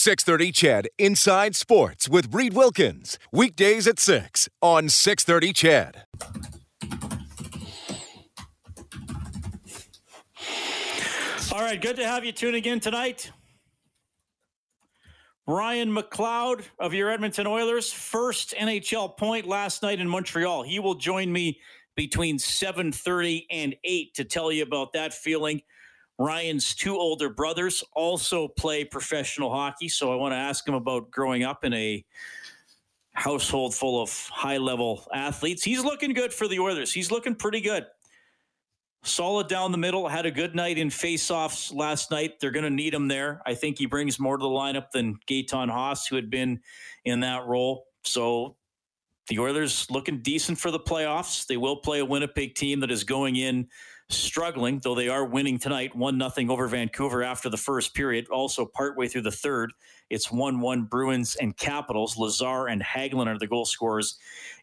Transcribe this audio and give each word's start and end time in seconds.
630 0.00 0.50
Ched 0.50 0.86
Inside 0.96 1.54
Sports 1.54 2.08
with 2.08 2.34
Reid 2.34 2.54
Wilkins. 2.54 3.18
Weekdays 3.32 3.86
at 3.86 3.98
6 3.98 4.48
on 4.62 4.88
630 4.88 5.52
Ched. 5.52 6.04
All 11.52 11.60
right, 11.60 11.78
good 11.78 11.96
to 11.96 12.06
have 12.06 12.24
you 12.24 12.32
tuning 12.32 12.64
in 12.64 12.80
tonight. 12.80 13.30
Ryan 15.46 15.94
McLeod 15.94 16.64
of 16.78 16.94
your 16.94 17.10
Edmonton 17.10 17.46
Oilers, 17.46 17.92
first 17.92 18.54
NHL 18.58 19.18
point 19.18 19.46
last 19.46 19.82
night 19.82 20.00
in 20.00 20.08
Montreal. 20.08 20.62
He 20.62 20.78
will 20.78 20.94
join 20.94 21.30
me 21.30 21.60
between 21.94 22.38
7:30 22.38 23.46
and 23.50 23.76
8 23.84 24.14
to 24.14 24.24
tell 24.24 24.50
you 24.50 24.62
about 24.62 24.94
that 24.94 25.12
feeling. 25.12 25.60
Ryan's 26.20 26.74
two 26.74 26.98
older 26.98 27.30
brothers 27.30 27.82
also 27.94 28.46
play 28.46 28.84
professional 28.84 29.50
hockey, 29.50 29.88
so 29.88 30.12
I 30.12 30.16
want 30.16 30.32
to 30.32 30.36
ask 30.36 30.68
him 30.68 30.74
about 30.74 31.10
growing 31.10 31.44
up 31.44 31.64
in 31.64 31.72
a 31.72 32.04
household 33.14 33.74
full 33.74 34.02
of 34.02 34.10
high-level 34.28 35.08
athletes. 35.14 35.64
He's 35.64 35.82
looking 35.82 36.12
good 36.12 36.32
for 36.32 36.46
the 36.46 36.58
Oilers. 36.58 36.92
He's 36.92 37.10
looking 37.10 37.34
pretty 37.34 37.62
good 37.62 37.86
solid 39.02 39.48
down 39.48 39.72
the 39.72 39.78
middle. 39.78 40.06
Had 40.08 40.26
a 40.26 40.30
good 40.30 40.54
night 40.54 40.76
in 40.76 40.88
faceoffs 40.90 41.74
last 41.74 42.10
night. 42.10 42.38
They're 42.38 42.50
going 42.50 42.64
to 42.64 42.70
need 42.70 42.92
him 42.92 43.08
there. 43.08 43.40
I 43.46 43.54
think 43.54 43.78
he 43.78 43.86
brings 43.86 44.20
more 44.20 44.36
to 44.36 44.42
the 44.42 44.48
lineup 44.48 44.90
than 44.90 45.18
Gaetan 45.26 45.70
Haas, 45.70 46.06
who 46.06 46.16
had 46.16 46.28
been 46.28 46.60
in 47.06 47.20
that 47.20 47.46
role. 47.46 47.86
So 48.04 48.56
the 49.28 49.38
Oilers 49.38 49.90
looking 49.90 50.20
decent 50.20 50.58
for 50.58 50.70
the 50.70 50.80
playoffs. 50.80 51.46
They 51.46 51.56
will 51.56 51.76
play 51.76 52.00
a 52.00 52.04
Winnipeg 52.04 52.54
team 52.54 52.80
that 52.80 52.90
is 52.90 53.04
going 53.04 53.36
in 53.36 53.68
struggling, 54.12 54.80
though 54.82 54.94
they 54.94 55.08
are 55.08 55.24
winning 55.24 55.58
tonight, 55.58 55.94
one 55.94 56.18
nothing 56.18 56.50
over 56.50 56.66
Vancouver 56.66 57.22
after 57.22 57.48
the 57.48 57.56
first 57.56 57.94
period. 57.94 58.28
Also, 58.28 58.66
partway 58.66 59.08
through 59.08 59.22
the 59.22 59.30
third, 59.30 59.72
it's 60.10 60.30
one 60.30 60.60
one 60.60 60.84
Bruins 60.84 61.36
and 61.36 61.56
Capitals. 61.56 62.16
Lazar 62.16 62.66
and 62.68 62.82
Hagelin 62.82 63.26
are 63.26 63.38
the 63.38 63.46
goal 63.46 63.64
scorers 63.64 64.18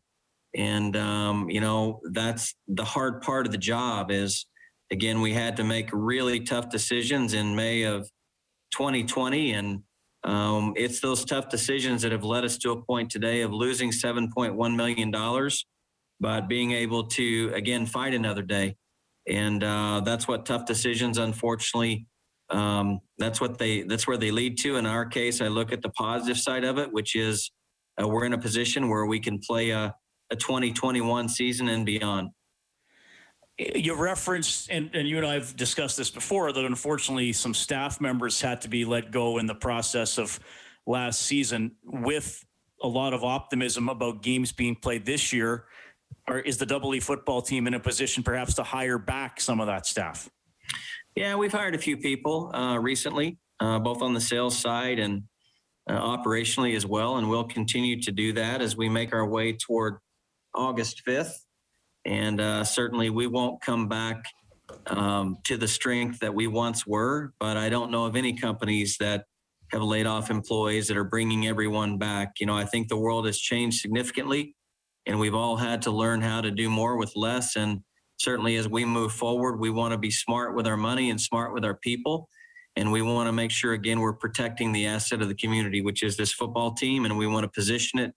And 0.56 0.96
um, 0.96 1.50
you 1.50 1.60
know 1.60 2.00
that's 2.12 2.54
the 2.66 2.84
hard 2.84 3.22
part 3.22 3.46
of 3.46 3.52
the 3.52 3.58
job. 3.58 4.10
Is 4.10 4.46
again 4.90 5.20
we 5.20 5.34
had 5.34 5.56
to 5.58 5.64
make 5.64 5.90
really 5.92 6.40
tough 6.40 6.70
decisions 6.70 7.34
in 7.34 7.54
May 7.54 7.82
of 7.82 8.08
2020, 8.72 9.52
and 9.52 9.82
um, 10.24 10.72
it's 10.76 11.00
those 11.00 11.24
tough 11.24 11.50
decisions 11.50 12.02
that 12.02 12.12
have 12.12 12.24
led 12.24 12.44
us 12.44 12.56
to 12.58 12.72
a 12.72 12.82
point 12.82 13.10
today 13.10 13.42
of 13.42 13.52
losing 13.52 13.90
7.1 13.90 14.76
million 14.76 15.10
dollars, 15.10 15.66
but 16.20 16.48
being 16.48 16.72
able 16.72 17.04
to 17.04 17.52
again 17.54 17.84
fight 17.84 18.14
another 18.14 18.42
day. 18.42 18.76
And 19.28 19.62
uh, 19.62 20.00
that's 20.04 20.26
what 20.26 20.46
tough 20.46 20.64
decisions, 20.64 21.18
unfortunately, 21.18 22.06
um, 22.48 23.00
that's 23.18 23.40
what 23.40 23.58
they 23.58 23.82
that's 23.82 24.06
where 24.06 24.16
they 24.16 24.30
lead 24.30 24.58
to. 24.58 24.76
In 24.76 24.86
our 24.86 25.04
case, 25.04 25.40
I 25.40 25.48
look 25.48 25.72
at 25.72 25.82
the 25.82 25.90
positive 25.90 26.38
side 26.38 26.64
of 26.64 26.78
it, 26.78 26.92
which 26.92 27.14
is 27.14 27.50
uh, 28.00 28.06
we're 28.06 28.24
in 28.24 28.32
a 28.32 28.38
position 28.38 28.88
where 28.88 29.04
we 29.06 29.20
can 29.20 29.38
play 29.38 29.70
a, 29.70 29.94
a 30.30 30.36
2021 30.36 31.28
season 31.28 31.68
and 31.68 31.86
beyond. 31.86 32.30
you 33.58 33.94
referenced, 33.94 34.70
and, 34.70 34.90
and 34.94 35.08
you 35.08 35.16
and 35.16 35.26
I 35.26 35.34
have 35.34 35.56
discussed 35.56 35.96
this 35.96 36.10
before, 36.10 36.52
that 36.52 36.64
unfortunately 36.64 37.32
some 37.32 37.54
staff 37.54 38.00
members 38.00 38.40
had 38.40 38.60
to 38.62 38.68
be 38.68 38.84
let 38.84 39.10
go 39.10 39.38
in 39.38 39.46
the 39.46 39.54
process 39.54 40.18
of 40.18 40.38
last 40.86 41.22
season 41.22 41.72
with 41.84 42.44
a 42.82 42.88
lot 42.88 43.14
of 43.14 43.24
optimism 43.24 43.88
about 43.88 44.22
games 44.22 44.52
being 44.52 44.76
played 44.76 45.06
this 45.06 45.32
year. 45.32 45.64
Or 46.28 46.40
is 46.40 46.58
the 46.58 46.66
Double 46.66 46.94
E 46.94 47.00
football 47.00 47.40
team 47.40 47.66
in 47.66 47.74
a 47.74 47.80
position 47.80 48.22
perhaps 48.22 48.54
to 48.54 48.62
hire 48.62 48.98
back 48.98 49.40
some 49.40 49.60
of 49.60 49.66
that 49.68 49.86
staff? 49.86 50.28
Yeah, 51.14 51.36
we've 51.36 51.52
hired 51.52 51.74
a 51.74 51.78
few 51.78 51.96
people 51.96 52.54
uh, 52.54 52.78
recently, 52.78 53.38
uh, 53.60 53.78
both 53.78 54.02
on 54.02 54.12
the 54.12 54.20
sales 54.20 54.58
side 54.58 54.98
and 54.98 55.22
uh, 55.88 55.98
operationally 55.98 56.76
as 56.76 56.84
well, 56.84 57.16
and 57.16 57.28
we'll 57.28 57.44
continue 57.44 58.00
to 58.02 58.12
do 58.12 58.32
that 58.34 58.60
as 58.60 58.76
we 58.76 58.88
make 58.88 59.14
our 59.14 59.26
way 59.26 59.52
toward 59.52 59.98
August 60.56 61.02
5th. 61.06 61.32
And 62.04 62.40
uh, 62.40 62.64
certainly 62.64 63.10
we 63.10 63.26
won't 63.26 63.60
come 63.60 63.88
back 63.88 64.24
um, 64.86 65.38
to 65.44 65.56
the 65.56 65.68
strength 65.68 66.20
that 66.20 66.34
we 66.34 66.46
once 66.46 66.86
were, 66.86 67.32
but 67.38 67.56
I 67.56 67.68
don't 67.68 67.90
know 67.90 68.06
of 68.06 68.16
any 68.16 68.32
companies 68.32 68.96
that 69.00 69.24
have 69.72 69.82
laid 69.82 70.06
off 70.06 70.30
employees 70.30 70.88
that 70.88 70.96
are 70.96 71.04
bringing 71.04 71.46
everyone 71.46 71.98
back. 71.98 72.34
You 72.40 72.46
know, 72.46 72.56
I 72.56 72.64
think 72.64 72.88
the 72.88 72.96
world 72.96 73.26
has 73.26 73.38
changed 73.38 73.80
significantly, 73.80 74.54
and 75.06 75.18
we've 75.18 75.34
all 75.34 75.56
had 75.56 75.82
to 75.82 75.90
learn 75.90 76.20
how 76.20 76.40
to 76.40 76.50
do 76.50 76.70
more 76.70 76.96
with 76.96 77.12
less. 77.16 77.56
And 77.56 77.80
certainly 78.18 78.56
as 78.56 78.68
we 78.68 78.84
move 78.84 79.12
forward, 79.12 79.58
we 79.58 79.70
want 79.70 79.92
to 79.92 79.98
be 79.98 80.10
smart 80.10 80.54
with 80.54 80.66
our 80.66 80.76
money 80.76 81.10
and 81.10 81.20
smart 81.20 81.52
with 81.52 81.64
our 81.64 81.76
people. 81.76 82.28
And 82.76 82.92
we 82.92 83.02
want 83.02 83.26
to 83.26 83.32
make 83.32 83.50
sure, 83.50 83.72
again, 83.72 84.00
we're 84.00 84.12
protecting 84.12 84.72
the 84.72 84.86
asset 84.86 85.22
of 85.22 85.28
the 85.28 85.34
community, 85.34 85.80
which 85.80 86.02
is 86.02 86.16
this 86.16 86.32
football 86.32 86.72
team. 86.74 87.04
And 87.04 87.16
we 87.16 87.26
want 87.26 87.44
to 87.44 87.48
position 87.48 87.98
it 87.98 88.14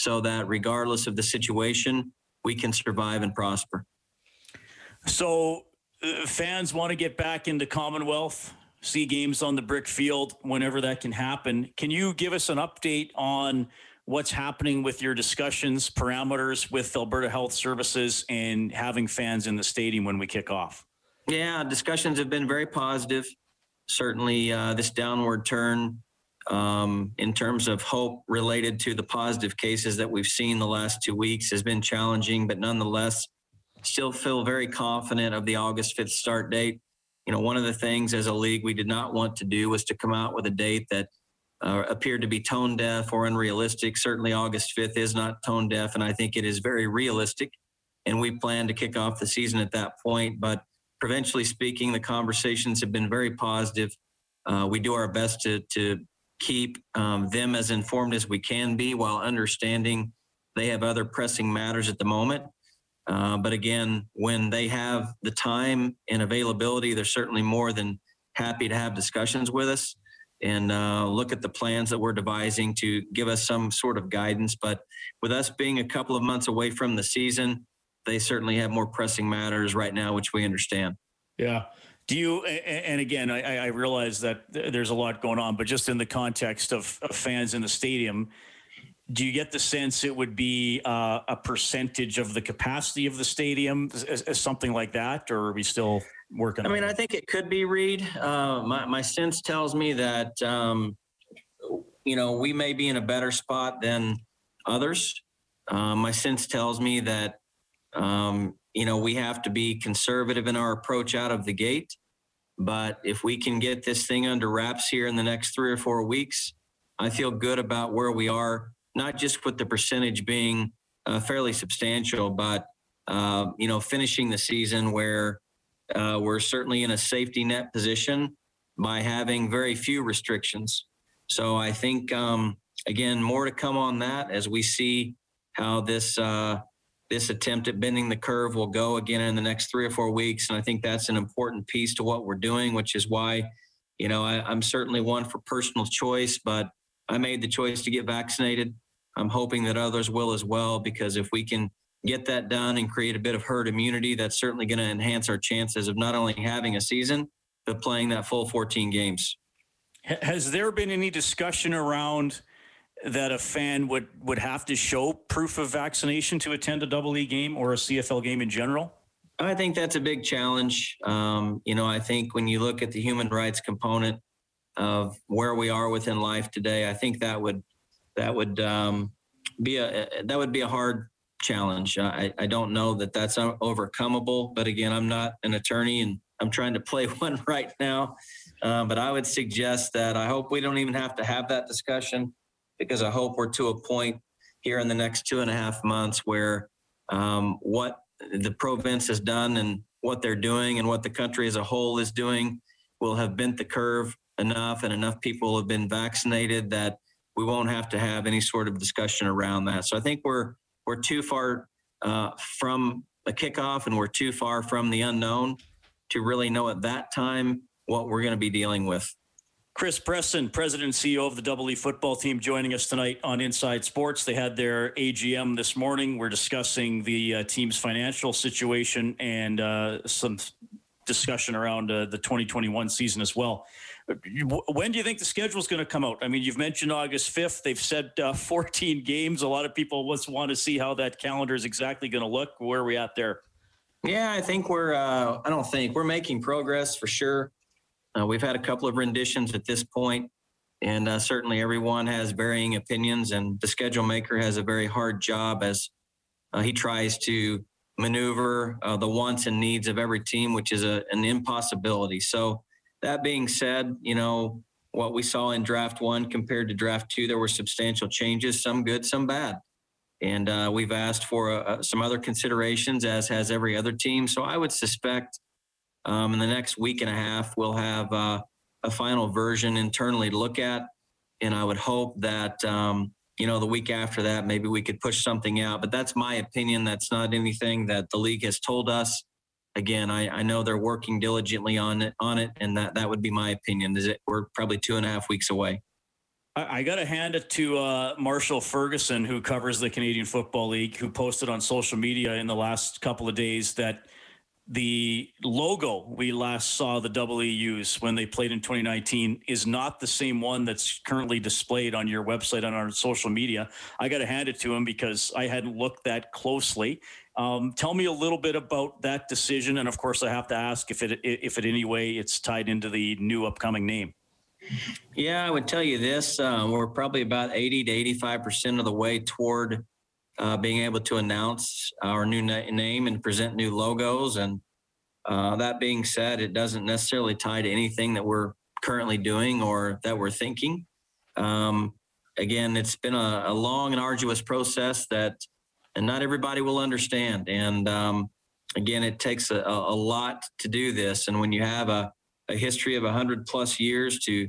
so 0.00 0.20
that 0.22 0.48
regardless 0.48 1.06
of 1.06 1.14
the 1.14 1.22
situation, 1.22 2.12
we 2.44 2.54
can 2.54 2.72
survive 2.72 3.22
and 3.22 3.34
prosper. 3.34 3.84
So, 5.06 5.66
uh, 6.02 6.26
fans 6.26 6.72
want 6.72 6.90
to 6.90 6.96
get 6.96 7.16
back 7.16 7.48
into 7.48 7.66
Commonwealth, 7.66 8.54
see 8.82 9.04
games 9.04 9.42
on 9.42 9.56
the 9.56 9.62
brick 9.62 9.86
field 9.86 10.34
whenever 10.42 10.80
that 10.80 11.00
can 11.00 11.12
happen. 11.12 11.70
Can 11.76 11.90
you 11.90 12.14
give 12.14 12.32
us 12.32 12.48
an 12.48 12.56
update 12.58 13.10
on 13.14 13.68
what's 14.06 14.30
happening 14.30 14.82
with 14.82 15.02
your 15.02 15.14
discussions, 15.14 15.90
parameters 15.90 16.70
with 16.70 16.96
Alberta 16.96 17.28
Health 17.28 17.52
Services, 17.52 18.24
and 18.30 18.72
having 18.72 19.06
fans 19.06 19.46
in 19.46 19.56
the 19.56 19.62
stadium 19.62 20.04
when 20.04 20.18
we 20.18 20.26
kick 20.26 20.50
off? 20.50 20.84
Yeah, 21.28 21.62
discussions 21.64 22.18
have 22.18 22.30
been 22.30 22.48
very 22.48 22.66
positive. 22.66 23.26
Certainly, 23.86 24.52
uh, 24.52 24.74
this 24.74 24.90
downward 24.90 25.44
turn 25.44 26.02
um, 26.50 27.12
in 27.16 27.32
terms 27.32 27.68
of 27.68 27.80
hope 27.80 28.22
related 28.28 28.80
to 28.80 28.94
the 28.94 29.04
positive 29.04 29.56
cases 29.56 29.96
that 29.96 30.10
we've 30.10 30.26
seen 30.26 30.58
the 30.58 30.66
last 30.66 31.00
two 31.02 31.14
weeks 31.14 31.50
has 31.50 31.62
been 31.62 31.80
challenging, 31.80 32.48
but 32.48 32.58
nonetheless, 32.58 33.28
still 33.82 34.12
feel 34.12 34.44
very 34.44 34.66
confident 34.66 35.34
of 35.34 35.46
the 35.46 35.56
August 35.56 35.96
5th 35.96 36.10
start 36.10 36.50
date. 36.50 36.80
You 37.26 37.32
know, 37.32 37.40
one 37.40 37.56
of 37.56 37.62
the 37.62 37.72
things 37.72 38.12
as 38.14 38.26
a 38.26 38.34
league 38.34 38.64
we 38.64 38.74
did 38.74 38.88
not 38.88 39.14
want 39.14 39.36
to 39.36 39.44
do 39.44 39.70
was 39.70 39.84
to 39.84 39.96
come 39.96 40.12
out 40.12 40.34
with 40.34 40.44
a 40.46 40.50
date 40.50 40.86
that 40.90 41.08
uh, 41.62 41.84
appeared 41.88 42.22
to 42.22 42.26
be 42.26 42.40
tone 42.40 42.76
deaf 42.76 43.12
or 43.12 43.26
unrealistic. 43.26 43.96
Certainly, 43.96 44.32
August 44.32 44.72
5th 44.76 44.96
is 44.96 45.14
not 45.14 45.36
tone 45.44 45.68
deaf, 45.68 45.94
and 45.94 46.02
I 46.02 46.12
think 46.12 46.36
it 46.36 46.44
is 46.44 46.58
very 46.58 46.88
realistic. 46.88 47.52
And 48.06 48.18
we 48.18 48.38
plan 48.38 48.66
to 48.66 48.74
kick 48.74 48.96
off 48.96 49.20
the 49.20 49.26
season 49.26 49.60
at 49.60 49.70
that 49.72 49.92
point. 50.04 50.40
But 50.40 50.62
provincially 51.00 51.44
speaking, 51.44 51.92
the 51.92 52.00
conversations 52.00 52.80
have 52.80 52.90
been 52.90 53.08
very 53.08 53.32
positive. 53.32 53.94
Uh, 54.46 54.66
we 54.68 54.80
do 54.80 54.94
our 54.94 55.12
best 55.12 55.42
to 55.42 55.60
to 55.74 55.98
keep 56.40 56.78
um, 56.94 57.28
them 57.28 57.54
as 57.54 57.70
informed 57.70 58.14
as 58.14 58.28
we 58.28 58.38
can 58.38 58.76
be 58.76 58.94
while 58.94 59.18
understanding 59.18 60.12
they 60.56 60.68
have 60.68 60.82
other 60.82 61.04
pressing 61.04 61.52
matters 61.52 61.88
at 61.88 61.98
the 61.98 62.04
moment. 62.04 62.44
Uh, 63.06 63.36
but 63.38 63.52
again, 63.52 64.06
when 64.14 64.50
they 64.50 64.68
have 64.68 65.14
the 65.22 65.30
time 65.30 65.96
and 66.08 66.22
availability, 66.22 66.94
they're 66.94 67.04
certainly 67.04 67.42
more 67.42 67.72
than 67.72 67.98
happy 68.34 68.68
to 68.68 68.74
have 68.74 68.94
discussions 68.94 69.50
with 69.50 69.68
us 69.68 69.96
and 70.42 70.72
uh, 70.72 71.06
look 71.06 71.32
at 71.32 71.42
the 71.42 71.48
plans 71.48 71.90
that 71.90 71.98
we're 71.98 72.12
devising 72.12 72.74
to 72.74 73.02
give 73.12 73.28
us 73.28 73.46
some 73.46 73.70
sort 73.70 73.98
of 73.98 74.08
guidance. 74.08 74.56
But 74.60 74.80
with 75.22 75.32
us 75.32 75.50
being 75.50 75.78
a 75.78 75.84
couple 75.84 76.16
of 76.16 76.22
months 76.22 76.48
away 76.48 76.70
from 76.70 76.96
the 76.96 77.02
season, 77.02 77.66
they 78.06 78.18
certainly 78.18 78.56
have 78.56 78.70
more 78.70 78.86
pressing 78.86 79.28
matters 79.28 79.74
right 79.74 79.92
now, 79.92 80.14
which 80.14 80.32
we 80.32 80.44
understand. 80.44 80.96
Yeah. 81.36 81.64
Do 82.10 82.18
you, 82.18 82.44
and 82.44 83.00
again, 83.00 83.30
I, 83.30 83.58
I 83.58 83.66
realize 83.66 84.18
that 84.22 84.42
there's 84.50 84.90
a 84.90 84.94
lot 84.96 85.22
going 85.22 85.38
on, 85.38 85.54
but 85.54 85.68
just 85.68 85.88
in 85.88 85.96
the 85.96 86.04
context 86.04 86.72
of, 86.72 86.98
of 87.02 87.14
fans 87.14 87.54
in 87.54 87.62
the 87.62 87.68
stadium, 87.68 88.30
do 89.12 89.24
you 89.24 89.30
get 89.30 89.52
the 89.52 89.60
sense 89.60 90.02
it 90.02 90.16
would 90.16 90.34
be 90.34 90.80
uh, 90.84 91.20
a 91.28 91.36
percentage 91.36 92.18
of 92.18 92.34
the 92.34 92.40
capacity 92.40 93.06
of 93.06 93.16
the 93.16 93.22
stadium, 93.22 93.88
something 94.32 94.72
like 94.72 94.92
that, 94.94 95.30
or 95.30 95.38
are 95.38 95.52
we 95.52 95.62
still 95.62 96.02
working? 96.36 96.66
I 96.66 96.68
mean, 96.70 96.82
I 96.82 96.92
think 96.92 97.14
it 97.14 97.28
could 97.28 97.48
be 97.48 97.64
Reid. 97.64 98.04
Uh, 98.18 98.64
my 98.64 98.84
my 98.86 99.02
sense 99.02 99.40
tells 99.40 99.76
me 99.76 99.92
that 99.92 100.42
um, 100.42 100.96
you 102.04 102.16
know 102.16 102.32
we 102.32 102.52
may 102.52 102.72
be 102.72 102.88
in 102.88 102.96
a 102.96 103.00
better 103.00 103.30
spot 103.30 103.80
than 103.80 104.16
others. 104.66 105.14
Uh, 105.68 105.94
my 105.94 106.10
sense 106.10 106.48
tells 106.48 106.80
me 106.80 106.98
that 106.98 107.36
um, 107.94 108.56
you 108.74 108.84
know 108.84 108.98
we 108.98 109.14
have 109.14 109.42
to 109.42 109.50
be 109.50 109.78
conservative 109.78 110.46
in 110.46 110.56
our 110.56 110.72
approach 110.72 111.14
out 111.14 111.32
of 111.32 111.44
the 111.44 111.52
gate. 111.52 111.96
But 112.58 112.98
if 113.04 113.24
we 113.24 113.38
can 113.38 113.58
get 113.58 113.84
this 113.84 114.06
thing 114.06 114.26
under 114.26 114.50
wraps 114.50 114.88
here 114.88 115.06
in 115.06 115.16
the 115.16 115.22
next 115.22 115.54
three 115.54 115.72
or 115.72 115.78
four 115.78 116.04
weeks, 116.04 116.52
I 116.98 117.08
feel 117.08 117.30
good 117.30 117.58
about 117.58 117.94
where 117.94 118.12
we 118.12 118.28
are, 118.28 118.72
not 118.94 119.16
just 119.16 119.44
with 119.46 119.56
the 119.56 119.64
percentage 119.64 120.26
being 120.26 120.72
uh, 121.06 121.20
fairly 121.20 121.54
substantial, 121.54 122.28
but 122.28 122.66
uh, 123.08 123.46
you 123.58 123.66
know, 123.66 123.80
finishing 123.80 124.28
the 124.28 124.38
season 124.38 124.92
where 124.92 125.40
uh, 125.94 126.18
we're 126.20 126.38
certainly 126.38 126.82
in 126.82 126.90
a 126.90 126.98
safety 126.98 127.44
net 127.44 127.72
position 127.72 128.36
by 128.78 129.00
having 129.00 129.50
very 129.50 129.74
few 129.74 130.02
restrictions. 130.02 130.86
So 131.28 131.56
I 131.56 131.72
think 131.72 132.12
um, 132.12 132.56
again, 132.86 133.22
more 133.22 133.46
to 133.46 133.52
come 133.52 133.76
on 133.76 133.98
that 134.00 134.30
as 134.30 134.48
we 134.48 134.62
see 134.62 135.14
how 135.54 135.80
this 135.80 136.18
uh, 136.18 136.60
this 137.10 137.28
attempt 137.28 137.66
at 137.66 137.80
bending 137.80 138.08
the 138.08 138.16
curve 138.16 138.54
will 138.54 138.68
go 138.68 138.96
again 138.96 139.20
in 139.20 139.34
the 139.34 139.42
next 139.42 139.70
three 139.70 139.84
or 139.84 139.90
four 139.90 140.10
weeks. 140.12 140.48
And 140.48 140.56
I 140.56 140.62
think 140.62 140.82
that's 140.82 141.08
an 141.08 141.16
important 141.16 141.66
piece 141.66 141.94
to 141.96 142.04
what 142.04 142.24
we're 142.24 142.36
doing, 142.36 142.72
which 142.72 142.94
is 142.94 143.08
why, 143.08 143.50
you 143.98 144.08
know, 144.08 144.24
I, 144.24 144.40
I'm 144.42 144.62
certainly 144.62 145.00
one 145.00 145.24
for 145.24 145.40
personal 145.44 145.86
choice, 145.86 146.38
but 146.38 146.68
I 147.08 147.18
made 147.18 147.42
the 147.42 147.48
choice 147.48 147.82
to 147.82 147.90
get 147.90 148.06
vaccinated. 148.06 148.74
I'm 149.16 149.28
hoping 149.28 149.64
that 149.64 149.76
others 149.76 150.08
will 150.08 150.32
as 150.32 150.44
well, 150.44 150.78
because 150.78 151.16
if 151.16 151.28
we 151.32 151.44
can 151.44 151.70
get 152.06 152.26
that 152.26 152.48
done 152.48 152.78
and 152.78 152.88
create 152.88 153.16
a 153.16 153.20
bit 153.20 153.34
of 153.34 153.42
herd 153.42 153.66
immunity, 153.66 154.14
that's 154.14 154.38
certainly 154.38 154.64
going 154.64 154.78
to 154.78 154.84
enhance 154.84 155.28
our 155.28 155.36
chances 155.36 155.88
of 155.88 155.98
not 155.98 156.14
only 156.14 156.34
having 156.34 156.76
a 156.76 156.80
season, 156.80 157.28
but 157.66 157.82
playing 157.82 158.10
that 158.10 158.26
full 158.26 158.48
14 158.48 158.88
games. 158.90 159.36
Has 160.04 160.50
there 160.52 160.72
been 160.72 160.90
any 160.90 161.10
discussion 161.10 161.74
around 161.74 162.40
that 163.04 163.32
a 163.32 163.38
fan 163.38 163.88
would 163.88 164.08
would 164.22 164.38
have 164.38 164.64
to 164.66 164.76
show 164.76 165.12
proof 165.12 165.58
of 165.58 165.68
vaccination 165.68 166.38
to 166.40 166.52
attend 166.52 166.82
a 166.82 166.86
double 166.86 167.16
E 167.16 167.26
game 167.26 167.56
or 167.56 167.72
a 167.72 167.76
CFL 167.76 168.22
game 168.22 168.40
in 168.40 168.50
general? 168.50 168.94
I 169.38 169.54
think 169.54 169.74
that's 169.74 169.96
a 169.96 170.00
big 170.00 170.22
challenge. 170.22 170.98
Um, 171.04 171.62
you 171.64 171.74
know, 171.74 171.86
I 171.86 171.98
think 171.98 172.34
when 172.34 172.46
you 172.46 172.60
look 172.60 172.82
at 172.82 172.92
the 172.92 173.00
human 173.00 173.28
rights 173.28 173.60
component 173.60 174.20
of 174.76 175.16
where 175.28 175.54
we 175.54 175.70
are 175.70 175.88
within 175.88 176.20
life 176.20 176.50
today, 176.50 176.88
I 176.88 176.92
think 176.92 177.20
that 177.20 177.40
would 177.40 177.62
that 178.16 178.34
would 178.34 178.60
um, 178.60 179.12
be 179.62 179.78
a 179.78 180.08
that 180.24 180.36
would 180.36 180.52
be 180.52 180.60
a 180.60 180.68
hard 180.68 181.08
challenge. 181.40 181.98
I, 181.98 182.34
I 182.38 182.46
don't 182.46 182.72
know 182.72 182.94
that 182.94 183.14
that's 183.14 183.36
overcomable, 183.38 184.54
but 184.54 184.66
again, 184.66 184.92
I'm 184.92 185.08
not 185.08 185.34
an 185.42 185.54
attorney 185.54 186.02
and 186.02 186.20
I'm 186.38 186.50
trying 186.50 186.74
to 186.74 186.80
play 186.80 187.06
one 187.18 187.42
right 187.46 187.72
now. 187.80 188.16
Uh, 188.62 188.84
but 188.84 188.98
I 188.98 189.10
would 189.10 189.26
suggest 189.26 189.94
that 189.94 190.18
I 190.18 190.26
hope 190.26 190.50
we 190.50 190.60
don't 190.60 190.76
even 190.76 190.92
have 190.92 191.16
to 191.16 191.24
have 191.24 191.48
that 191.48 191.66
discussion 191.66 192.34
because 192.80 193.02
I 193.02 193.10
hope 193.10 193.36
we're 193.36 193.50
to 193.50 193.68
a 193.68 193.80
point 193.80 194.20
here 194.62 194.80
in 194.80 194.88
the 194.88 194.94
next 194.94 195.26
two 195.26 195.40
and 195.40 195.50
a 195.50 195.54
half 195.54 195.84
months 195.84 196.20
where 196.24 196.68
um, 197.10 197.58
what 197.60 197.98
the 198.32 198.50
province 198.58 199.06
has 199.06 199.20
done 199.20 199.56
and 199.58 199.82
what 200.00 200.22
they're 200.22 200.34
doing 200.34 200.80
and 200.80 200.88
what 200.88 201.02
the 201.02 201.10
country 201.10 201.46
as 201.46 201.56
a 201.56 201.62
whole 201.62 201.98
is 201.98 202.10
doing 202.10 202.60
will 203.00 203.14
have 203.14 203.36
bent 203.36 203.56
the 203.56 203.64
curve 203.64 204.16
enough 204.38 204.82
and 204.82 204.92
enough 204.92 205.20
people 205.20 205.56
have 205.56 205.68
been 205.68 205.88
vaccinated 205.88 206.70
that 206.70 206.98
we 207.36 207.44
won't 207.44 207.68
have 207.68 207.88
to 207.90 207.98
have 207.98 208.26
any 208.26 208.40
sort 208.40 208.66
of 208.66 208.78
discussion 208.78 209.26
around 209.26 209.66
that. 209.66 209.84
So 209.84 209.96
I 209.96 210.00
think 210.00 210.22
we're 210.24 210.54
we're 210.86 211.00
too 211.00 211.22
far 211.22 211.68
uh, 212.02 212.30
from 212.58 213.04
a 213.26 213.32
kickoff 213.32 213.86
and 213.86 213.96
we're 213.96 214.08
too 214.08 214.32
far 214.32 214.62
from 214.62 214.90
the 214.90 215.02
unknown 215.02 215.56
to 216.10 216.22
really 216.22 216.50
know 216.50 216.68
at 216.68 216.82
that 216.82 217.14
time 217.14 217.62
what 217.86 218.08
we're 218.08 218.22
going 218.22 218.32
to 218.32 218.38
be 218.38 218.50
dealing 218.50 218.86
with. 218.86 219.14
Chris 219.74 219.98
Presson, 219.98 220.52
President 220.52 220.84
and 220.84 220.92
CEO 220.92 221.26
of 221.26 221.36
the 221.36 221.42
Double 221.42 221.70
E 221.70 221.74
football 221.74 222.16
team, 222.16 222.40
joining 222.40 222.74
us 222.74 222.86
tonight 222.86 223.18
on 223.24 223.40
Inside 223.40 223.84
Sports. 223.84 224.24
They 224.24 224.34
had 224.34 224.56
their 224.56 224.90
AGM 224.90 225.56
this 225.56 225.76
morning. 225.76 226.18
We're 226.18 226.28
discussing 226.28 227.02
the 227.02 227.36
uh, 227.36 227.44
team's 227.44 227.78
financial 227.78 228.32
situation 228.32 229.16
and 229.20 229.60
uh, 229.60 230.06
some 230.06 230.38
discussion 231.06 231.54
around 231.54 231.90
uh, 231.90 232.06
the 232.06 232.18
2021 232.18 232.88
season 232.88 233.22
as 233.22 233.34
well. 233.34 233.66
When 234.68 234.90
do 234.92 234.98
you 234.98 235.04
think 235.04 235.18
the 235.18 235.24
schedule 235.24 235.60
is 235.60 235.68
going 235.68 235.78
to 235.78 235.86
come 235.86 236.04
out? 236.04 236.18
I 236.20 236.28
mean, 236.28 236.42
you've 236.42 236.58
mentioned 236.58 236.90
August 236.90 237.34
5th. 237.34 237.62
They've 237.62 237.80
said 237.80 238.10
uh, 238.20 238.32
14 238.32 239.04
games. 239.04 239.42
A 239.42 239.48
lot 239.48 239.64
of 239.64 239.74
people 239.74 240.12
just 240.12 240.28
want 240.28 240.50
to 240.50 240.56
see 240.56 240.78
how 240.78 240.94
that 240.94 241.18
calendar 241.18 241.54
is 241.54 241.64
exactly 241.64 242.08
going 242.08 242.22
to 242.22 242.28
look. 242.28 242.50
Where 242.58 242.80
are 242.80 242.84
we 242.84 242.96
at 242.96 243.14
there? 243.14 243.40
Yeah, 244.04 244.32
I 244.32 244.40
think 244.40 244.68
we're. 244.68 244.94
Uh, 244.94 245.40
I 245.44 245.50
don't 245.50 245.66
think 245.66 245.94
we're 245.94 246.04
making 246.04 246.42
progress 246.42 246.96
for 246.96 247.06
sure. 247.06 247.52
Uh, 248.18 248.26
we've 248.26 248.42
had 248.42 248.56
a 248.56 248.60
couple 248.60 248.88
of 248.88 248.96
renditions 248.96 249.54
at 249.54 249.64
this 249.66 249.84
point, 249.84 250.30
and 250.82 251.08
uh, 251.08 251.18
certainly 251.18 251.60
everyone 251.60 252.06
has 252.06 252.32
varying 252.32 252.76
opinions. 252.76 253.30
And 253.30 253.60
the 253.60 253.66
schedule 253.66 254.04
maker 254.04 254.38
has 254.38 254.56
a 254.56 254.62
very 254.62 254.86
hard 254.86 255.20
job 255.20 255.62
as 255.62 255.90
uh, 256.52 256.62
he 256.62 256.72
tries 256.72 257.18
to 257.18 257.64
maneuver 257.98 258.78
uh, 258.82 258.96
the 258.96 259.08
wants 259.08 259.46
and 259.46 259.60
needs 259.60 259.86
of 259.86 259.98
every 259.98 260.20
team, 260.20 260.52
which 260.52 260.72
is 260.72 260.84
a, 260.84 261.04
an 261.10 261.24
impossibility. 261.24 262.20
So, 262.20 262.62
that 263.02 263.22
being 263.22 263.48
said, 263.48 263.96
you 264.02 264.14
know 264.14 264.62
what 264.92 265.14
we 265.14 265.22
saw 265.22 265.50
in 265.50 265.62
draft 265.62 266.00
one 266.00 266.28
compared 266.28 266.68
to 266.68 266.74
draft 266.74 267.10
two, 267.10 267.26
there 267.26 267.38
were 267.38 267.48
substantial 267.48 268.08
changes, 268.08 268.62
some 268.62 268.84
good, 268.84 269.04
some 269.04 269.26
bad. 269.26 269.56
And 270.22 270.48
uh, 270.48 270.70
we've 270.72 270.92
asked 270.92 271.24
for 271.24 271.50
uh, 271.50 271.82
some 271.82 272.02
other 272.02 272.18
considerations, 272.18 273.04
as 273.04 273.28
has 273.28 273.50
every 273.50 273.76
other 273.76 273.92
team. 273.92 274.26
So 274.26 274.42
I 274.42 274.56
would 274.56 274.72
suspect 274.72 275.38
um, 276.04 276.32
in 276.32 276.38
the 276.38 276.46
next 276.46 276.78
week 276.78 277.00
and 277.00 277.10
a 277.10 277.14
half, 277.14 277.56
we'll 277.56 277.74
have 277.74 278.12
uh, 278.12 278.42
a 278.82 278.90
final 278.90 279.28
version 279.28 279.76
internally 279.76 280.30
to 280.30 280.38
look 280.38 280.58
at. 280.58 280.82
And 281.40 281.54
I 281.54 281.64
would 281.64 281.76
hope 281.76 282.20
that, 282.20 282.62
um, 282.64 283.12
you 283.38 283.46
know, 283.46 283.58
the 283.58 283.66
week 283.66 283.90
after 283.90 284.22
that, 284.22 284.46
maybe 284.46 284.68
we 284.68 284.82
could 284.82 285.00
push 285.00 285.22
something 285.22 285.60
out. 285.60 285.80
But 285.80 285.90
that's 285.90 286.14
my 286.14 286.34
opinion. 286.34 286.84
That's 286.84 287.10
not 287.10 287.32
anything 287.32 287.86
that 287.86 288.10
the 288.10 288.18
league 288.18 288.44
has 288.44 288.60
told 288.60 288.88
us. 288.88 289.22
Again, 289.76 290.10
I, 290.10 290.28
I 290.28 290.42
know 290.42 290.62
they're 290.62 290.76
working 290.76 291.20
diligently 291.20 291.78
on 291.78 292.02
it, 292.02 292.14
on 292.20 292.38
it, 292.38 292.50
and 292.60 292.76
that 292.76 292.94
that 292.96 293.08
would 293.08 293.22
be 293.22 293.30
my 293.30 293.50
opinion. 293.50 293.96
Is 293.96 294.08
it? 294.08 294.20
We're 294.26 294.46
probably 294.54 294.78
two 294.78 294.96
and 294.96 295.06
a 295.06 295.08
half 295.08 295.28
weeks 295.28 295.48
away. 295.48 295.80
I, 296.56 296.82
got 296.82 296.96
to 296.96 297.06
hand 297.06 297.36
it 297.36 297.48
to 297.50 297.78
uh, 297.78 298.14
Marshall 298.18 298.60
Ferguson, 298.60 299.24
who 299.24 299.40
covers 299.40 299.78
the 299.78 299.88
Canadian 299.88 300.26
Football 300.26 300.70
League, 300.70 300.96
who 300.96 301.08
posted 301.08 301.48
on 301.48 301.60
social 301.60 301.96
media 301.96 302.34
in 302.34 302.48
the 302.48 302.54
last 302.54 303.00
couple 303.00 303.28
of 303.28 303.36
days 303.36 303.74
that 303.74 304.06
the 304.70 305.28
logo 305.42 306.06
we 306.08 306.30
last 306.30 306.76
saw 306.76 307.00
the 307.00 307.08
double 307.08 307.42
E's 307.42 308.00
when 308.00 308.14
they 308.14 308.24
played 308.24 308.52
in 308.52 308.60
2019 308.60 309.42
is 309.48 309.66
not 309.66 309.98
the 309.98 310.06
same 310.06 310.40
one 310.40 310.64
that's 310.64 311.00
currently 311.04 311.40
displayed 311.40 311.92
on 311.92 312.06
your 312.06 312.24
website 312.24 312.64
on 312.64 312.72
our 312.72 312.88
social 312.92 313.30
media. 313.30 313.68
I 313.98 314.08
got 314.08 314.18
to 314.18 314.26
hand 314.26 314.48
it 314.48 314.60
to 314.60 314.72
him 314.72 314.84
because 314.84 315.32
I 315.36 315.48
hadn't 315.48 315.76
looked 315.76 316.04
that 316.04 316.30
closely. 316.30 317.00
Um, 317.36 317.72
tell 317.72 317.94
me 317.94 318.04
a 318.04 318.12
little 318.12 318.38
bit 318.38 318.54
about 318.54 319.02
that 319.02 319.28
decision, 319.28 319.78
and 319.78 319.88
of 319.88 319.98
course, 319.98 320.22
I 320.22 320.30
have 320.30 320.46
to 320.48 320.54
ask 320.54 320.90
if 320.90 321.02
it 321.02 321.18
if 321.24 321.58
it 321.58 321.64
any 321.64 321.84
way 321.84 322.12
it's 322.12 322.38
tied 322.38 322.68
into 322.68 322.90
the 322.90 323.16
new 323.16 323.46
upcoming 323.46 323.86
name. 323.86 324.14
Yeah, 325.16 325.44
I 325.44 325.50
would 325.50 325.66
tell 325.66 325.82
you 325.82 325.98
this: 325.98 326.38
uh, 326.38 326.68
we're 326.70 326.86
probably 326.86 327.22
about 327.22 327.50
80 327.52 327.84
to 327.84 327.90
85 327.90 328.42
percent 328.42 328.78
of 328.78 328.84
the 328.84 328.92
way 328.92 329.18
toward 329.20 329.84
uh, 330.40 330.56
being 330.56 330.78
able 330.78 331.00
to 331.00 331.18
announce 331.18 331.92
our 332.02 332.24
new 332.24 332.40
na- 332.40 332.70
name 332.70 333.06
and 333.06 333.22
present 333.22 333.54
new 333.54 333.76
logos. 333.76 334.36
And 334.36 334.60
uh, 335.26 335.56
that 335.56 335.78
being 335.78 336.02
said, 336.02 336.40
it 336.40 336.54
doesn't 336.54 336.86
necessarily 336.86 337.34
tie 337.34 337.60
to 337.60 337.70
anything 337.70 338.14
that 338.14 338.24
we're 338.24 338.52
currently 338.82 339.18
doing 339.18 339.62
or 339.62 340.00
that 340.02 340.16
we're 340.16 340.30
thinking. 340.30 340.86
Um, 341.36 341.92
again, 342.38 342.74
it's 342.76 342.96
been 342.96 343.14
a, 343.14 343.44
a, 343.48 343.52
long 343.52 343.92
and 343.92 344.00
arduous 344.00 344.40
process 344.40 345.06
that, 345.10 345.34
and 345.94 346.06
not 346.06 346.22
everybody 346.22 346.62
will 346.62 346.78
understand. 346.78 347.50
And 347.50 347.86
um, 347.86 348.30
again, 348.76 349.02
it 349.02 349.18
takes 349.18 349.50
a, 349.50 349.62
a, 349.62 349.94
lot 349.94 350.42
to 350.60 350.68
do 350.68 350.92
this. 350.92 351.28
And 351.28 351.38
when 351.38 351.52
you 351.52 351.62
have 351.62 351.90
a, 351.90 352.12
a 352.48 352.56
history 352.56 352.96
of 352.96 353.02
100 353.02 353.46
plus 353.46 353.78
years 353.78 354.18
to 354.20 354.48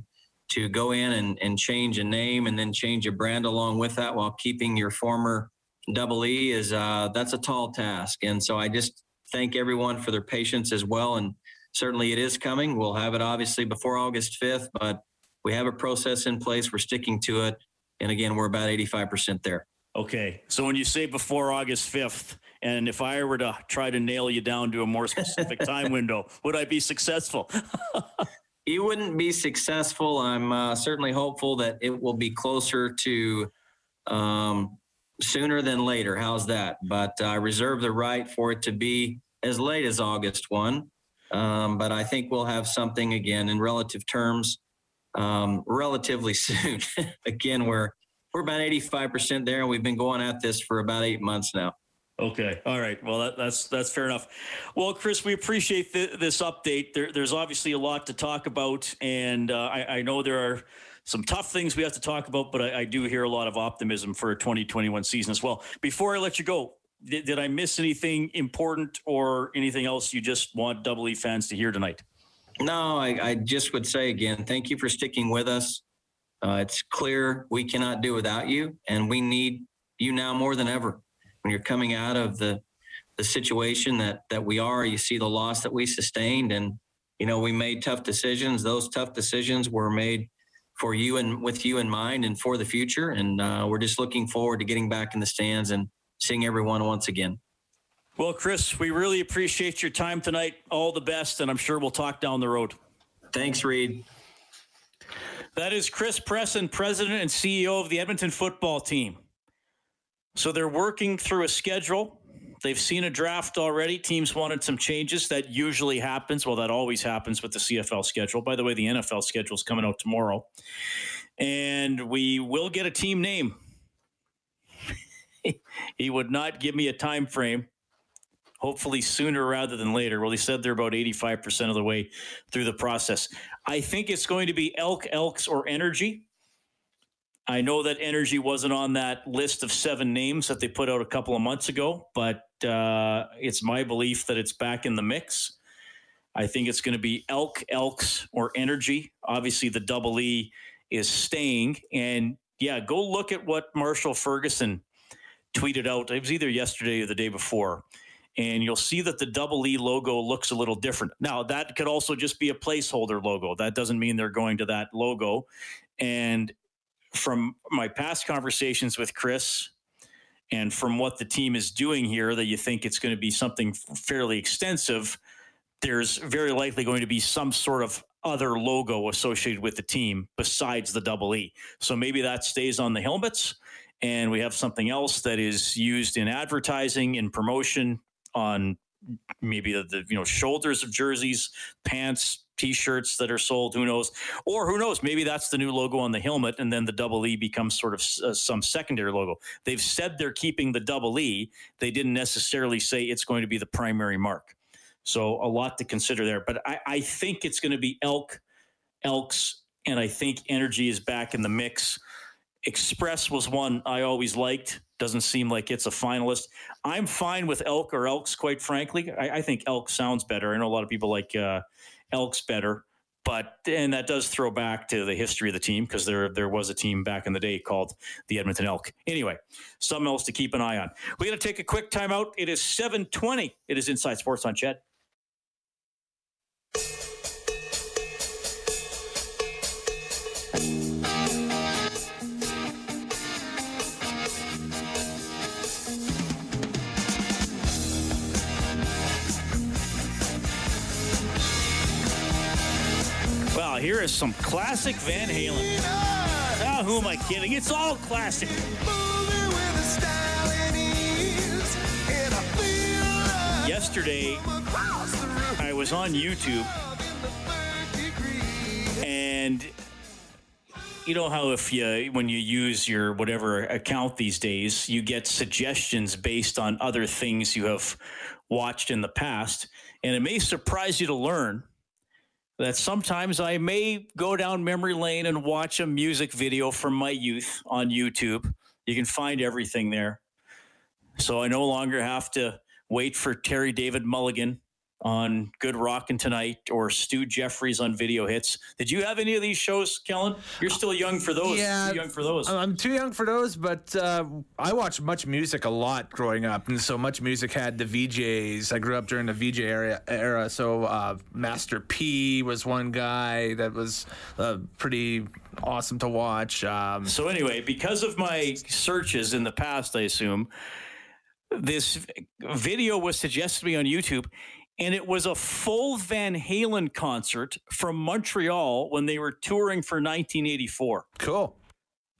to 0.52 0.68
go 0.68 0.92
in 0.92 1.14
and, 1.14 1.40
and 1.42 1.58
change 1.58 1.98
a 1.98 2.04
name 2.04 2.46
and 2.46 2.60
then 2.60 2.74
change 2.74 3.08
a 3.08 3.12
brand 3.12 3.46
along 3.46 3.78
with 3.78 3.96
that 3.96 4.14
while 4.14 4.36
keeping 4.38 4.76
your 4.76 4.92
former 4.92 5.50
double 5.94 6.26
E 6.26 6.52
is 6.52 6.74
uh, 6.74 7.10
that's 7.14 7.34
a 7.34 7.38
tall 7.38 7.72
task. 7.72 8.24
And 8.24 8.44
so 8.44 8.58
I 8.58 8.68
just 8.68 9.04
thank 9.32 9.56
everyone 9.56 9.98
for 9.98 10.12
their 10.12 10.22
patience 10.22 10.72
as 10.72 10.86
well. 10.86 11.16
And 11.16 11.34
certainly 11.74 12.12
it 12.12 12.20
is 12.20 12.38
coming. 12.38 12.78
We'll 12.78 12.96
have 12.96 13.14
it 13.14 13.22
obviously 13.22 13.66
before 13.66 13.98
August 13.98 14.38
5th, 14.42 14.68
but 14.80 15.02
we 15.44 15.54
have 15.54 15.66
a 15.66 15.72
process 15.72 16.26
in 16.26 16.40
place. 16.40 16.72
We're 16.72 16.80
sticking 16.80 17.20
to 17.22 17.42
it. 17.42 17.56
And 18.00 18.12
again, 18.12 18.36
we're 18.36 18.46
about 18.46 18.70
85% 18.70 19.44
there. 19.44 19.68
Okay. 19.96 20.44
So 20.48 20.66
when 20.66 20.76
you 20.76 20.86
say 20.86 21.06
before 21.06 21.52
August 21.52 21.92
5th, 21.94 22.38
and 22.62 22.88
if 22.88 23.02
I 23.02 23.24
were 23.24 23.38
to 23.38 23.58
try 23.68 23.90
to 23.90 24.00
nail 24.00 24.30
you 24.30 24.42
down 24.42 24.72
to 24.72 24.84
a 24.84 24.86
more 24.86 25.08
specific 25.08 25.60
time 25.66 25.92
window, 25.92 26.28
would 26.44 26.56
I 26.56 26.66
be 26.66 26.80
successful? 26.80 27.50
you 28.66 28.84
wouldn't 28.84 29.18
be 29.18 29.32
successful. 29.32 30.20
I'm 30.20 30.52
uh, 30.52 30.76
certainly 30.76 31.12
hopeful 31.12 31.58
that 31.58 31.80
it 31.82 32.02
will 32.02 32.14
be 32.14 32.32
closer 32.32 32.94
to 32.94 33.52
um, 34.08 34.78
sooner 35.22 35.62
than 35.62 35.86
later. 35.86 36.16
How's 36.16 36.48
that? 36.48 36.78
But 36.84 37.22
I 37.22 37.36
reserve 37.36 37.82
the 37.82 37.92
right 37.92 38.30
for 38.30 38.52
it 38.52 38.62
to 38.64 38.72
be 38.72 39.20
as 39.44 39.60
late 39.60 39.86
as 39.86 40.00
August 40.00 40.46
1. 40.50 40.90
Um, 41.32 41.78
but 41.78 41.92
I 41.92 42.04
think 42.04 42.32
we'll 42.32 42.46
have 42.46 42.68
something 42.68 43.14
again 43.14 43.50
in 43.50 43.60
relative 43.60 44.06
terms 44.06 44.60
um, 45.16 45.64
relatively 45.66 46.34
soon. 46.36 46.80
again, 47.26 47.66
we're 47.66 47.90
we're 48.34 48.42
about 48.42 48.62
85% 48.62 49.46
there, 49.46 49.60
and 49.60 49.68
we've 49.70 49.84
been 49.84 49.98
going 49.98 50.22
at 50.22 50.42
this 50.42 50.62
for 50.62 50.80
about 50.80 51.04
eight 51.04 51.20
months 51.22 51.54
now. 51.54 51.74
Okay. 52.18 52.62
All 52.66 52.80
right. 52.80 53.04
Well, 53.04 53.20
that, 53.20 53.38
that's 53.38 53.68
that's 53.68 53.92
fair 53.92 54.06
enough. 54.06 54.28
Well, 54.76 54.94
Chris, 54.94 55.26
we 55.26 55.34
appreciate 55.34 55.92
the, 55.92 56.16
this 56.18 56.42
update. 56.42 56.94
There, 56.94 57.12
there's 57.12 57.34
obviously 57.34 57.72
a 57.72 57.80
lot 57.80 58.08
to 58.08 58.14
talk 58.14 58.46
about, 58.46 58.94
and 59.02 59.50
uh, 59.50 59.70
I, 59.74 59.98
I 59.98 60.02
know 60.02 60.22
there 60.22 60.40
are 60.40 60.64
some 61.04 61.24
tough 61.24 61.52
things 61.52 61.76
we 61.76 61.84
have 61.84 61.94
to 61.94 62.00
talk 62.00 62.28
about, 62.28 62.52
but 62.52 62.62
I, 62.62 62.80
I, 62.80 62.86
do 62.86 63.04
hear 63.04 63.24
a 63.24 63.30
lot 63.30 63.48
of 63.48 63.58
optimism 63.58 64.14
for 64.14 64.32
a 64.32 64.36
2021 64.38 65.04
season 65.04 65.32
as 65.32 65.42
well. 65.42 65.64
Before 65.82 66.16
I 66.16 66.20
let 66.20 66.38
you 66.38 66.46
go, 66.46 66.76
did, 67.04 67.26
did 67.26 67.40
I 67.40 67.48
miss 67.48 67.80
anything 67.80 68.30
important 68.34 69.00
or 69.06 69.52
anything 69.56 69.86
else 69.86 70.14
you 70.14 70.22
just 70.22 70.56
want 70.56 70.84
Double 70.84 71.08
E 71.10 71.16
fans 71.16 71.48
to 71.50 71.56
hear 71.56 71.72
tonight? 71.72 72.04
No, 72.60 72.98
I, 72.98 73.30
I 73.30 73.36
just 73.36 73.74
would 73.74 73.88
say 73.88 74.10
again, 74.10 74.46
thank 74.46 74.70
you 74.70 74.78
for 74.78 74.90
sticking 74.90 75.30
with 75.30 75.48
us. 75.48 75.82
Uh, 76.44 76.60
it's 76.62 76.82
clear 76.82 77.46
we 77.50 77.64
cannot 77.64 78.02
do 78.02 78.14
without 78.14 78.48
you, 78.48 78.78
and 78.88 79.10
we 79.10 79.22
need 79.22 79.64
you 79.98 80.12
now 80.12 80.34
more 80.34 80.56
than 80.56 80.68
ever. 80.68 81.02
When 81.42 81.52
you're 81.52 81.62
coming 81.62 81.94
out 81.94 82.18
of 82.18 82.38
the 82.38 82.62
the 83.18 83.24
situation 83.24 83.98
that 83.98 84.24
that 84.30 84.44
we 84.44 84.58
are, 84.58 84.86
you 84.86 84.98
see 84.98 85.18
the 85.18 85.30
loss 85.30 85.62
that 85.62 85.74
we 85.74 85.86
sustained, 85.86 86.52
and 86.52 86.80
you 87.20 87.28
know 87.28 87.40
we 87.40 87.52
made 87.52 87.84
tough 87.84 88.04
decisions. 88.04 88.64
Those 88.64 88.90
tough 88.90 89.14
decisions 89.14 89.70
were 89.70 89.92
made 89.92 90.30
for 90.82 90.96
you 90.96 91.18
and 91.18 91.44
with 91.44 91.64
you 91.64 91.78
in 91.78 91.88
mind 91.88 92.26
and 92.26 92.38
for 92.38 92.58
the 92.58 92.66
future. 92.66 93.12
And 93.12 93.40
uh, 93.40 93.68
we're 93.70 93.78
just 93.78 94.00
looking 94.00 94.26
forward 94.26 94.58
to 94.58 94.66
getting 94.66 94.90
back 94.90 95.14
in 95.14 95.20
the 95.20 95.28
stands 95.28 95.70
and 95.70 95.88
seeing 96.20 96.44
everyone 96.44 96.84
once 96.84 97.08
again. 97.08 97.40
Well, 98.18 98.34
Chris, 98.34 98.80
we 98.80 98.90
really 98.90 99.22
appreciate 99.22 99.84
your 99.84 99.92
time 99.92 100.22
tonight. 100.22 100.56
All 100.72 100.92
the 100.92 101.00
best, 101.00 101.40
and 101.40 101.52
I'm 101.52 101.58
sure 101.58 101.78
we'll 101.78 101.92
talk 101.92 102.20
down 102.20 102.40
the 102.40 102.50
road. 102.50 102.74
Thanks, 103.32 103.64
Reid. 103.64 104.04
That 105.56 105.72
is 105.72 105.88
Chris 105.88 106.20
Presson, 106.20 106.70
president 106.70 107.22
and 107.22 107.30
CEO 107.30 107.80
of 107.80 107.90
the 107.90 108.00
Edmonton 108.00 108.32
football 108.32 108.82
team. 108.82 109.18
So 110.36 110.52
they're 110.52 110.68
working 110.68 111.18
through 111.18 111.44
a 111.44 111.48
schedule 111.48 112.21
They've 112.64 112.80
seen 112.80 113.04
a 113.04 113.10
draft 113.10 113.58
already. 113.58 113.98
Teams 113.98 114.36
wanted 114.36 114.64
some 114.64 114.78
changes. 114.78 115.28
That 115.30 115.50
usually 115.50 116.00
happens. 116.00 116.46
Well, 116.46 116.58
that 116.58 116.70
always 116.70 117.02
happens 117.02 117.42
with 117.42 117.54
the 117.54 117.60
CFL 117.60 118.06
schedule. 118.06 118.42
By 118.42 118.56
the 118.56 118.64
way, 118.64 118.76
the 118.76 118.86
NFL 118.86 119.24
schedule 119.24 119.56
is 119.56 119.64
coming 119.64 119.84
out 119.84 119.98
tomorrow. 119.98 120.46
And 121.40 122.08
we 122.10 122.40
will 122.40 122.70
get 122.70 122.86
a 122.86 122.92
team 122.92 123.20
name. 123.22 123.56
he 125.98 126.10
would 126.10 126.30
not 126.30 126.60
give 126.60 126.76
me 126.76 126.88
a 126.88 126.94
time 126.94 127.26
frame. 127.26 127.68
Hopefully 128.60 129.02
sooner 129.02 129.44
rather 129.44 129.76
than 129.76 129.92
later. 129.92 130.22
Well, 130.22 130.30
he 130.30 130.38
said 130.38 130.62
they're 130.62 130.74
about 130.74 130.92
85% 130.92 131.70
of 131.70 131.74
the 131.74 131.84
way 131.84 132.12
through 132.52 132.66
the 132.66 132.74
process. 132.74 133.28
I 133.66 133.82
think 133.82 134.12
it's 134.12 134.28
going 134.28 134.46
to 134.48 134.54
be 134.54 134.78
Elk, 134.78 135.08
Elks, 135.12 135.48
or 135.48 135.68
Energy. 135.68 136.26
I 137.48 137.62
know 137.62 137.82
that 137.82 137.98
Energy 138.00 138.38
wasn't 138.38 138.74
on 138.74 138.94
that 138.94 139.26
list 139.26 139.64
of 139.64 139.72
seven 139.72 140.14
names 140.14 140.48
that 140.48 140.60
they 140.60 140.68
put 140.68 140.90
out 140.90 141.02
a 141.02 141.06
couple 141.06 141.36
of 141.36 141.42
months 141.42 141.70
ago, 141.70 142.08
but 142.14 142.44
uh, 142.66 143.28
it's 143.40 143.64
my 143.64 143.84
belief 143.84 144.28
that 144.28 144.38
it's 144.38 144.54
back 144.54 144.86
in 144.86 144.96
the 144.96 145.02
mix. 145.02 145.58
I 146.36 146.48
think 146.48 146.68
it's 146.68 146.82
going 146.82 146.94
to 146.94 147.00
be 147.00 147.26
Elk, 147.28 147.64
Elks, 147.70 148.28
or 148.32 148.52
Energy. 148.56 149.12
Obviously, 149.24 149.70
the 149.70 149.80
double 149.80 150.20
E 150.20 150.52
is 150.90 151.10
staying. 151.10 151.78
And 151.92 152.38
yeah, 152.60 152.80
go 152.80 153.04
look 153.04 153.32
at 153.32 153.46
what 153.46 153.66
Marshall 153.76 154.14
Ferguson 154.14 154.82
tweeted 155.54 155.88
out. 155.88 156.12
It 156.12 156.22
was 156.22 156.32
either 156.32 156.50
yesterday 156.50 157.02
or 157.02 157.08
the 157.08 157.16
day 157.16 157.30
before. 157.30 157.84
And 158.38 158.64
you'll 158.64 158.78
see 158.78 159.02
that 159.02 159.18
the 159.18 159.26
double 159.26 159.68
E 159.68 159.78
logo 159.78 160.18
looks 160.22 160.52
a 160.52 160.56
little 160.56 160.76
different. 160.76 161.12
Now, 161.20 161.44
that 161.44 161.76
could 161.76 161.88
also 161.88 162.16
just 162.16 162.40
be 162.40 162.50
a 162.50 162.54
placeholder 162.54 163.22
logo. 163.22 163.56
That 163.56 163.76
doesn't 163.76 164.00
mean 164.00 164.16
they're 164.16 164.30
going 164.30 164.58
to 164.60 164.66
that 164.68 164.88
logo. 164.94 165.48
And 166.00 166.54
from 167.14 167.58
my 167.72 167.90
past 167.90 168.26
conversations 168.26 168.98
with 168.98 169.14
Chris 169.14 169.71
and 170.52 170.74
from 170.74 170.98
what 170.98 171.18
the 171.18 171.26
team 171.26 171.56
is 171.56 171.72
doing 171.72 172.06
here, 172.06 172.36
that 172.36 172.46
you 172.46 172.58
think 172.58 172.86
it's 172.86 173.00
going 173.00 173.16
to 173.16 173.20
be 173.20 173.32
something 173.32 173.74
fairly 173.74 174.38
extensive, 174.38 175.18
there's 175.82 176.18
very 176.18 176.52
likely 176.52 176.84
going 176.84 177.02
to 177.02 177.08
be 177.08 177.20
some 177.20 177.52
sort 177.52 177.84
of 177.84 178.04
other 178.24 178.60
logo 178.60 179.10
associated 179.10 179.62
with 179.64 179.76
the 179.76 179.82
team 179.82 180.28
besides 180.38 180.94
the 180.94 181.02
double 181.02 181.34
E. 181.34 181.54
So 181.80 181.96
maybe 181.96 182.22
that 182.22 182.44
stays 182.44 182.80
on 182.80 182.94
the 182.94 183.02
helmets 183.02 183.56
and 184.02 184.32
we 184.32 184.40
have 184.40 184.54
something 184.54 184.90
else 184.90 185.22
that 185.22 185.40
is 185.40 185.78
used 185.78 186.18
in 186.18 186.28
advertising 186.28 187.18
and 187.18 187.32
promotion 187.32 188.00
on 188.34 188.78
maybe 189.42 189.74
the, 189.74 189.84
the 189.84 190.04
you 190.08 190.16
know 190.16 190.24
shoulders 190.24 190.84
of 190.84 190.92
jerseys, 190.92 191.50
pants, 191.84 192.46
t-shirts 192.62 193.18
that 193.18 193.32
are 193.32 193.40
sold. 193.40 193.74
Who 193.74 193.86
knows? 193.86 194.12
Or 194.46 194.70
who 194.70 194.78
knows? 194.78 195.02
Maybe 195.02 195.24
that's 195.24 195.50
the 195.50 195.58
new 195.58 195.72
logo 195.72 195.98
on 195.98 196.12
the 196.12 196.20
helmet, 196.20 196.56
and 196.60 196.72
then 196.72 196.86
the 196.86 196.92
double 196.92 197.26
E 197.26 197.36
becomes 197.36 197.80
sort 197.80 197.94
of 197.94 198.02
uh, 198.24 198.34
some 198.34 198.62
secondary 198.62 199.12
logo. 199.12 199.36
They've 199.66 199.82
said 199.82 200.18
they're 200.18 200.32
keeping 200.46 200.72
the 200.72 200.80
double 200.80 201.20
E. 201.20 201.52
They 201.80 201.92
didn't 201.92 202.14
necessarily 202.14 202.80
say 202.80 203.04
it's 203.04 203.26
going 203.26 203.42
to 203.42 203.48
be 203.48 203.58
the 203.58 203.66
primary 203.66 204.18
mark. 204.18 204.56
So 205.04 205.44
a 205.44 205.50
lot 205.50 205.78
to 205.80 205.84
consider 205.84 206.26
there. 206.26 206.44
But 206.46 206.62
I, 206.66 206.80
I 206.86 207.00
think 207.02 207.44
it's 207.44 207.60
going 207.60 207.72
to 207.72 207.80
be 207.80 207.98
elk, 208.02 208.40
elks, 209.04 209.64
and 209.88 210.00
I 210.00 210.08
think 210.08 210.44
energy 210.48 210.90
is 210.90 211.00
back 211.00 211.34
in 211.34 211.42
the 211.42 211.50
mix. 211.50 212.00
Express 212.66 213.32
was 213.32 213.50
one 213.50 213.82
I 213.86 214.02
always 214.02 214.36
liked. 214.38 214.82
Doesn't 215.00 215.22
seem 215.22 215.50
like 215.50 215.72
it's 215.72 215.88
a 215.88 215.90
finalist. 215.90 216.44
I'm 216.84 217.08
fine 217.08 217.48
with 217.48 217.64
elk 217.66 217.92
or 217.92 218.08
elks, 218.08 218.36
quite 218.36 218.62
frankly. 218.62 219.12
I, 219.12 219.38
I 219.38 219.42
think 219.42 219.64
elk 219.66 219.90
sounds 219.90 220.24
better. 220.24 220.54
I 220.54 220.58
know 220.58 220.68
a 220.68 220.74
lot 220.76 220.84
of 220.84 220.90
people 220.90 221.10
like 221.10 221.36
uh, 221.36 221.62
elks 222.12 222.42
better, 222.42 222.86
but 223.24 223.56
and 223.68 223.94
that 223.94 224.08
does 224.08 224.28
throw 224.28 224.52
back 224.52 224.88
to 224.90 225.06
the 225.06 225.16
history 225.16 225.50
of 225.50 225.54
the 225.54 225.60
team 225.60 225.86
because 225.86 226.06
there 226.06 226.30
there 226.30 226.50
was 226.50 226.70
a 226.70 226.74
team 226.74 227.04
back 227.04 227.28
in 227.28 227.34
the 227.34 227.40
day 227.40 227.60
called 227.60 227.94
the 228.28 228.40
Edmonton 228.40 228.66
Elk. 228.66 228.92
Anyway, 229.08 229.38
something 229.80 230.08
else 230.08 230.24
to 230.26 230.32
keep 230.32 230.54
an 230.54 230.62
eye 230.62 230.78
on. 230.78 230.90
We 231.20 231.28
got 231.28 231.40
to 231.40 231.48
take 231.48 231.60
a 231.60 231.64
quick 231.64 231.92
timeout. 231.92 232.34
It 232.38 232.50
is 232.50 232.62
7:20. 232.62 233.52
It 233.68 233.78
is 233.78 233.90
Inside 233.90 234.18
Sports 234.18 234.46
on 234.46 234.56
Ched. 234.56 234.76
Here 253.82 254.00
is 254.00 254.14
some 254.14 254.32
classic 254.34 254.96
Van 254.98 255.28
Halen. 255.28 255.80
Ah, 256.64 256.84
who 256.86 257.00
am 257.00 257.08
I 257.08 257.16
kidding? 257.16 257.54
It's 257.54 257.72
all 257.72 257.96
classic. 257.96 258.48
Yesterday, 263.68 264.38
I 265.60 265.74
was 265.74 265.92
on 265.92 266.12
YouTube, 266.12 266.66
and 269.04 269.66
you 271.08 271.16
know 271.16 271.30
how 271.30 271.50
if 271.50 271.74
you 271.74 272.12
when 272.12 272.30
you 272.30 272.38
use 272.38 272.88
your 272.88 273.14
whatever 273.14 273.64
account 273.64 274.16
these 274.16 274.38
days, 274.38 274.88
you 274.88 275.02
get 275.02 275.26
suggestions 275.26 276.16
based 276.16 276.60
on 276.60 276.78
other 276.82 277.08
things 277.08 277.56
you 277.56 277.66
have 277.66 277.98
watched 278.48 278.92
in 278.92 279.02
the 279.02 279.10
past, 279.10 279.68
and 280.04 280.14
it 280.14 280.20
may 280.20 280.38
surprise 280.38 281.02
you 281.02 281.08
to 281.08 281.16
learn 281.16 281.64
that 282.60 282.76
sometimes 282.76 283.40
I 283.40 283.58
may 283.58 284.08
go 284.18 284.36
down 284.36 284.64
memory 284.64 284.94
lane 284.94 285.26
and 285.26 285.44
watch 285.44 285.80
a 285.80 285.88
music 285.88 286.32
video 286.32 286.72
from 286.72 286.94
my 286.94 287.10
youth 287.10 287.62
on 287.66 287.90
YouTube. 287.90 288.54
You 288.86 288.96
can 288.96 289.06
find 289.06 289.42
everything 289.42 289.90
there. 289.90 290.22
So 291.18 291.42
I 291.42 291.48
no 291.48 291.66
longer 291.66 292.02
have 292.02 292.30
to 292.32 292.60
wait 292.90 293.16
for 293.16 293.34
Terry 293.34 293.72
David 293.72 294.04
Mulligan 294.06 294.60
on 295.02 295.52
Good 295.60 295.76
Rockin' 295.76 296.18
Tonight 296.18 296.70
or 296.72 296.90
Stu 296.90 297.26
Jeffries 297.26 297.80
on 297.80 297.96
Video 297.96 298.28
Hits. 298.28 298.58
Did 298.78 298.92
you 298.92 299.04
have 299.04 299.20
any 299.20 299.36
of 299.36 299.42
these 299.42 299.58
shows, 299.58 300.00
Kellen? 300.00 300.36
You're 300.60 300.70
still 300.70 300.94
young 300.94 301.20
for 301.20 301.34
those. 301.34 301.58
Yeah, 301.58 301.90
too 301.90 301.96
young 301.96 302.10
for 302.10 302.24
those. 302.24 302.50
I'm 302.50 302.76
too 302.76 302.94
young 302.94 303.12
for 303.12 303.26
those, 303.26 303.56
but 303.56 303.96
uh, 303.96 304.26
I 304.60 304.74
watched 304.74 305.04
MuchMusic 305.04 305.66
a 305.66 305.70
lot 305.70 306.12
growing 306.12 306.46
up, 306.46 306.68
and 306.68 306.80
so 306.80 306.98
MuchMusic 306.98 307.52
had 307.52 307.78
the 307.78 307.86
VJs. 307.86 308.72
I 308.74 308.80
grew 308.80 308.96
up 308.96 309.08
during 309.08 309.26
the 309.26 309.34
VJ 309.34 309.60
era, 309.62 310.02
era 310.08 310.50
so 310.50 310.84
uh, 310.84 311.18
Master 311.34 311.80
T 311.80 312.44
was 312.44 312.66
one 312.66 312.92
guy 312.92 313.54
that 313.56 313.74
was 313.74 314.06
uh, 314.38 314.58
pretty 314.78 315.28
awesome 315.64 316.00
to 316.00 316.10
watch. 316.10 316.64
Um, 316.64 317.06
so 317.06 317.28
anyway, 317.28 317.62
because 317.62 318.04
of 318.04 318.18
my 318.18 318.56
searches 318.68 319.34
in 319.34 319.44
the 319.44 319.52
past, 319.52 319.96
I 319.96 320.02
assume 320.02 320.48
this 321.60 322.06
video 322.40 322.98
was 322.98 323.20
suggested 323.20 323.62
to 323.62 323.66
me 323.66 323.76
on 323.76 323.86
YouTube 323.86 324.26
and 324.82 324.96
it 324.96 325.08
was 325.08 325.28
a 325.28 325.36
full 325.36 325.98
Van 325.98 326.36
Halen 326.36 326.92
concert 326.92 327.56
from 327.72 327.96
Montreal 327.96 328.90
when 328.90 329.06
they 329.06 329.20
were 329.20 329.32
touring 329.32 329.84
for 329.84 329.98
1984. 329.98 331.06
Cool. 331.20 331.56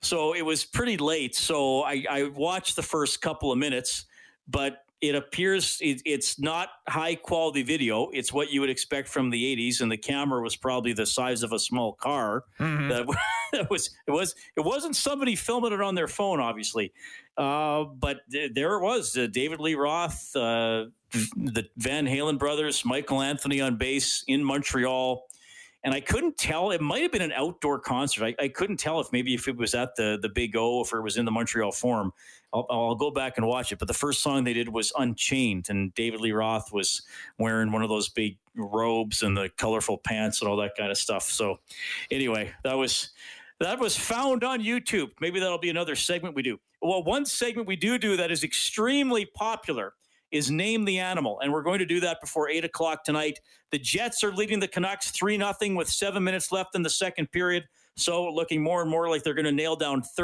So 0.04 0.34
it 0.34 0.44
was 0.44 0.64
pretty 0.64 0.98
late. 0.98 1.36
So 1.36 1.82
I, 1.82 2.06
I 2.10 2.24
watched 2.26 2.76
the 2.76 2.84
first 2.84 3.22
couple 3.22 3.52
of 3.52 3.58
minutes, 3.58 4.06
but 4.48 4.84
it 5.02 5.16
appears 5.16 5.80
it, 5.82 6.04
it's 6.06 6.40
not 6.40 6.70
high 6.88 7.16
quality 7.16 7.64
video. 7.64 8.10
It's 8.14 8.32
what 8.32 8.52
you 8.52 8.62
would 8.62 8.70
expect 8.70 9.08
from 9.08 9.32
the 9.32 9.56
80s, 9.56 9.82
and 9.82 9.92
the 9.92 9.98
camera 9.98 10.44
was 10.44 10.56
probably 10.56 10.94
the 10.94 11.08
size 11.08 11.42
of 11.42 11.54
a 11.54 11.60
small 11.60 11.94
car. 11.94 12.46
Mm-hmm. 12.60 13.12
That, 13.52 13.70
was 13.70 13.90
it 14.08 14.12
was 14.12 14.34
it 14.56 14.62
wasn't 14.62 14.96
somebody 14.96 15.36
filming 15.36 15.74
it 15.74 15.82
on 15.82 15.94
their 15.94 16.08
phone, 16.08 16.40
obviously, 16.40 16.94
uh, 17.36 17.84
but 17.84 18.20
th- 18.32 18.54
there 18.54 18.76
it 18.76 18.82
was. 18.82 19.18
Uh, 19.18 19.28
David 19.30 19.60
Lee 19.60 19.76
Roth, 19.76 20.34
uh, 20.38 20.86
the 21.12 21.68
Van 21.78 22.06
Halen 22.06 22.38
brothers, 22.38 22.86
Michael 22.86 23.22
Anthony 23.22 23.62
on 23.62 23.78
bass 23.78 24.24
in 24.28 24.44
Montreal. 24.44 25.26
And 25.84 25.96
I 25.96 26.00
couldn't 26.00 26.38
tell. 26.38 26.72
It 26.72 26.82
might 26.82 27.02
have 27.02 27.12
been 27.12 27.24
an 27.24 27.32
outdoor 27.32 27.80
concert. 27.80 28.24
I, 28.24 28.44
I 28.44 28.48
couldn't 28.50 28.78
tell 28.78 29.00
if 29.00 29.12
maybe 29.12 29.34
if 29.34 29.48
it 29.48 29.58
was 29.58 29.74
at 29.74 29.96
the 29.96 30.20
the 30.22 30.30
Big 30.30 30.56
O, 30.56 30.82
if 30.82 30.94
it 30.94 31.02
was 31.02 31.18
in 31.18 31.26
the 31.26 31.32
Montreal 31.32 31.72
Forum. 31.72 32.14
I'll, 32.54 32.68
I'll, 32.70 32.96
go 32.96 33.10
back 33.10 33.38
and 33.38 33.48
watch 33.48 33.72
it. 33.72 33.80
But 33.80 33.88
the 33.88 33.94
first 33.94 34.22
song 34.22 34.44
they 34.44 34.54
did 34.54 34.68
was 34.70 34.92
Unchained, 34.98 35.68
and 35.70 35.94
David 35.96 36.20
Lee 36.20 36.34
Roth 36.34 36.72
was 36.74 37.02
wearing 37.40 37.72
one 37.72 37.82
of 37.82 37.90
those 37.90 38.10
big 38.10 38.38
robes 38.56 39.24
and 39.24 39.36
the 39.36 39.50
colorful 39.58 39.98
pants 39.98 40.42
and 40.42 40.50
all 40.50 40.58
that 40.58 40.76
kind 40.78 40.92
of 40.92 40.98
stuff. 40.98 41.24
So, 41.24 41.60
anyway, 42.12 42.52
that 42.64 42.78
was 42.78 43.10
that 43.60 43.80
was 43.80 43.98
found 43.98 44.44
on 44.44 44.62
YouTube. 44.62 45.12
Maybe 45.20 45.40
that'll 45.40 45.58
be 45.58 45.70
another 45.70 45.96
segment 45.96 46.36
we 46.36 46.42
do. 46.44 46.60
Well, 46.82 47.04
one 47.04 47.26
segment 47.26 47.68
we 47.68 47.76
do 47.76 47.98
do 47.98 48.18
that 48.18 48.32
is 48.32 48.44
extremely 48.44 49.26
popular 49.26 49.94
is 50.32 50.50
name 50.50 50.86
the 50.86 51.00
animal, 51.00 51.40
and 51.42 51.52
we're 51.52 51.64
going 51.64 51.80
to 51.80 51.86
do 51.86 52.00
that 52.02 52.22
before 52.22 52.50
eight 52.50 52.66
o'clock 52.66 53.04
tonight. 53.04 53.40
The 53.72 53.80
Jets 53.80 54.24
are 54.24 54.32
leading 54.34 54.60
the 54.60 54.68
Canucks 54.68 55.12
three 55.12 55.38
nothing 55.38 55.76
with 55.76 55.90
seven 55.90 56.24
minutes 56.24 56.52
left 56.52 56.76
in 56.76 56.84
the 56.84 56.90
second 56.90 57.32
period. 57.32 57.66
So, 57.98 58.28
looking 58.30 58.64
more 58.64 58.82
and 58.82 58.90
more 58.90 59.10
like 59.10 59.24
they're 59.24 59.34
going 59.34 59.46
to 59.46 59.52
nail 59.52 59.76
down. 59.76 60.02
30- 60.02 60.24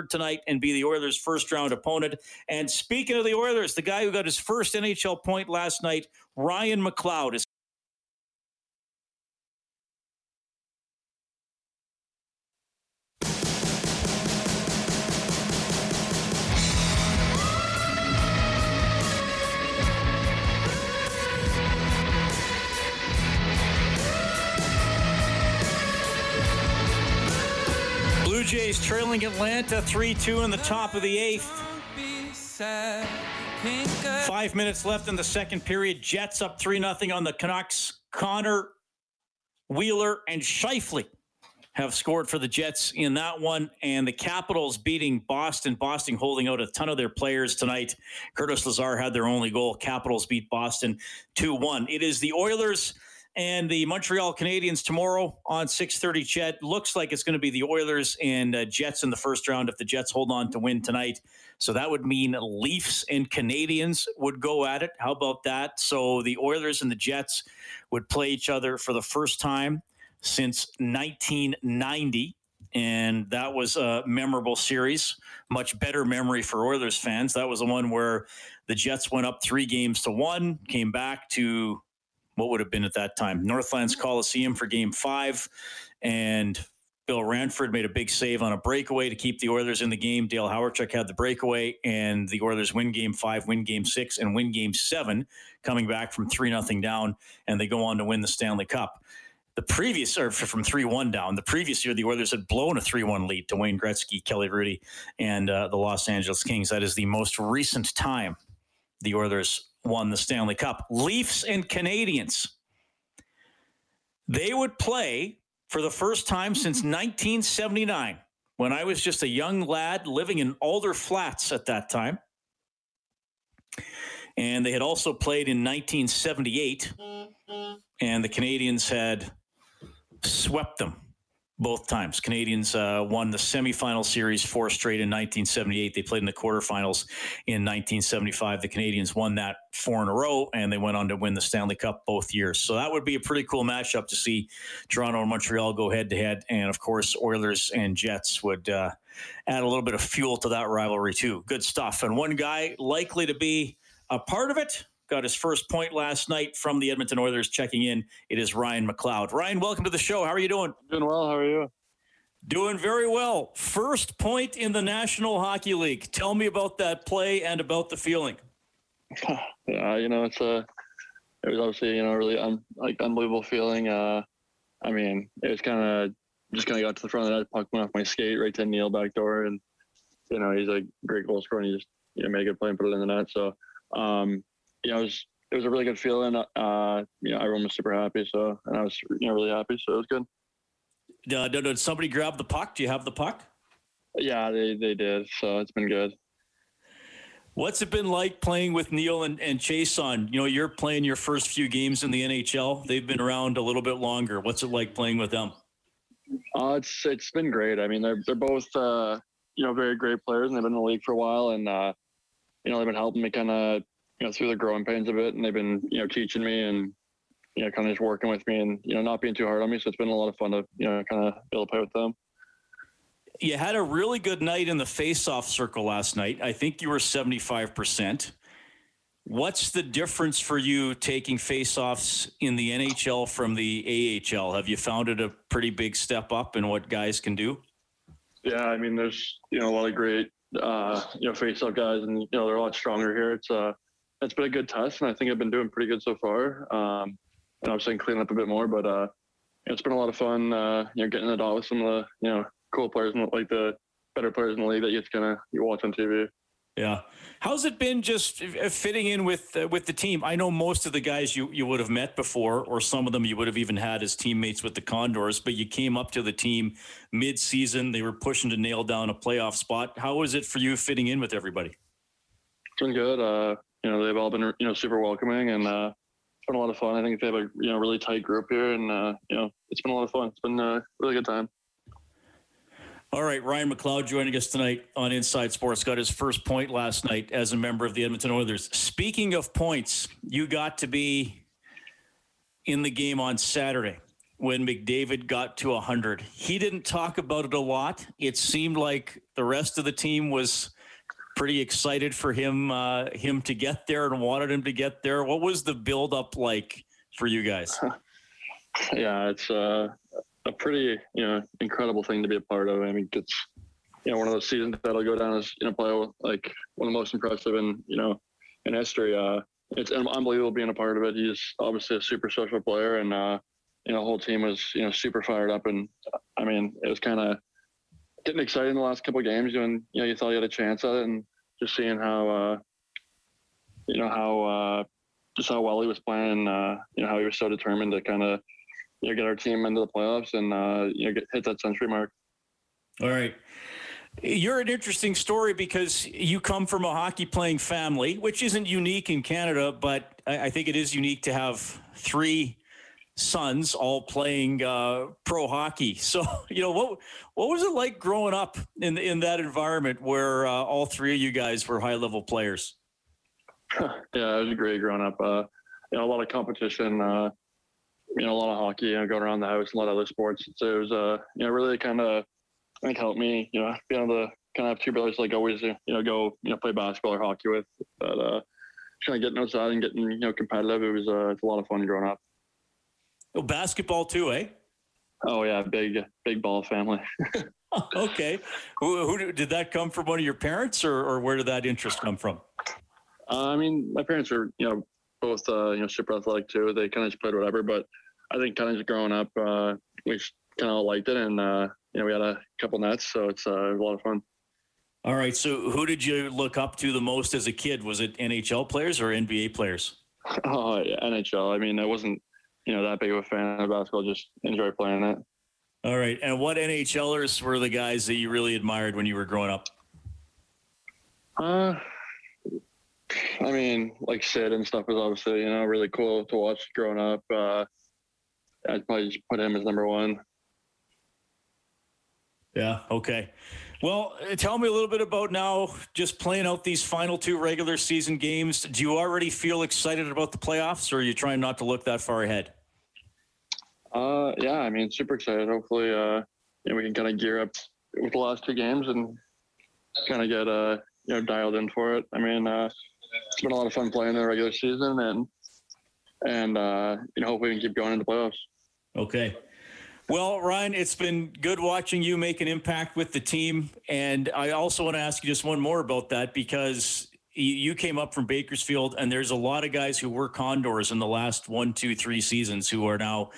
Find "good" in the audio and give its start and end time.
151.46-151.62, 182.46-182.58, 185.84-185.98, 190.08-191.36, 195.88-196.12, 224.20-224.40, 244.50-244.68, 245.90-246.02, 272.94-273.20, 281.14-281.24, 461.40-461.60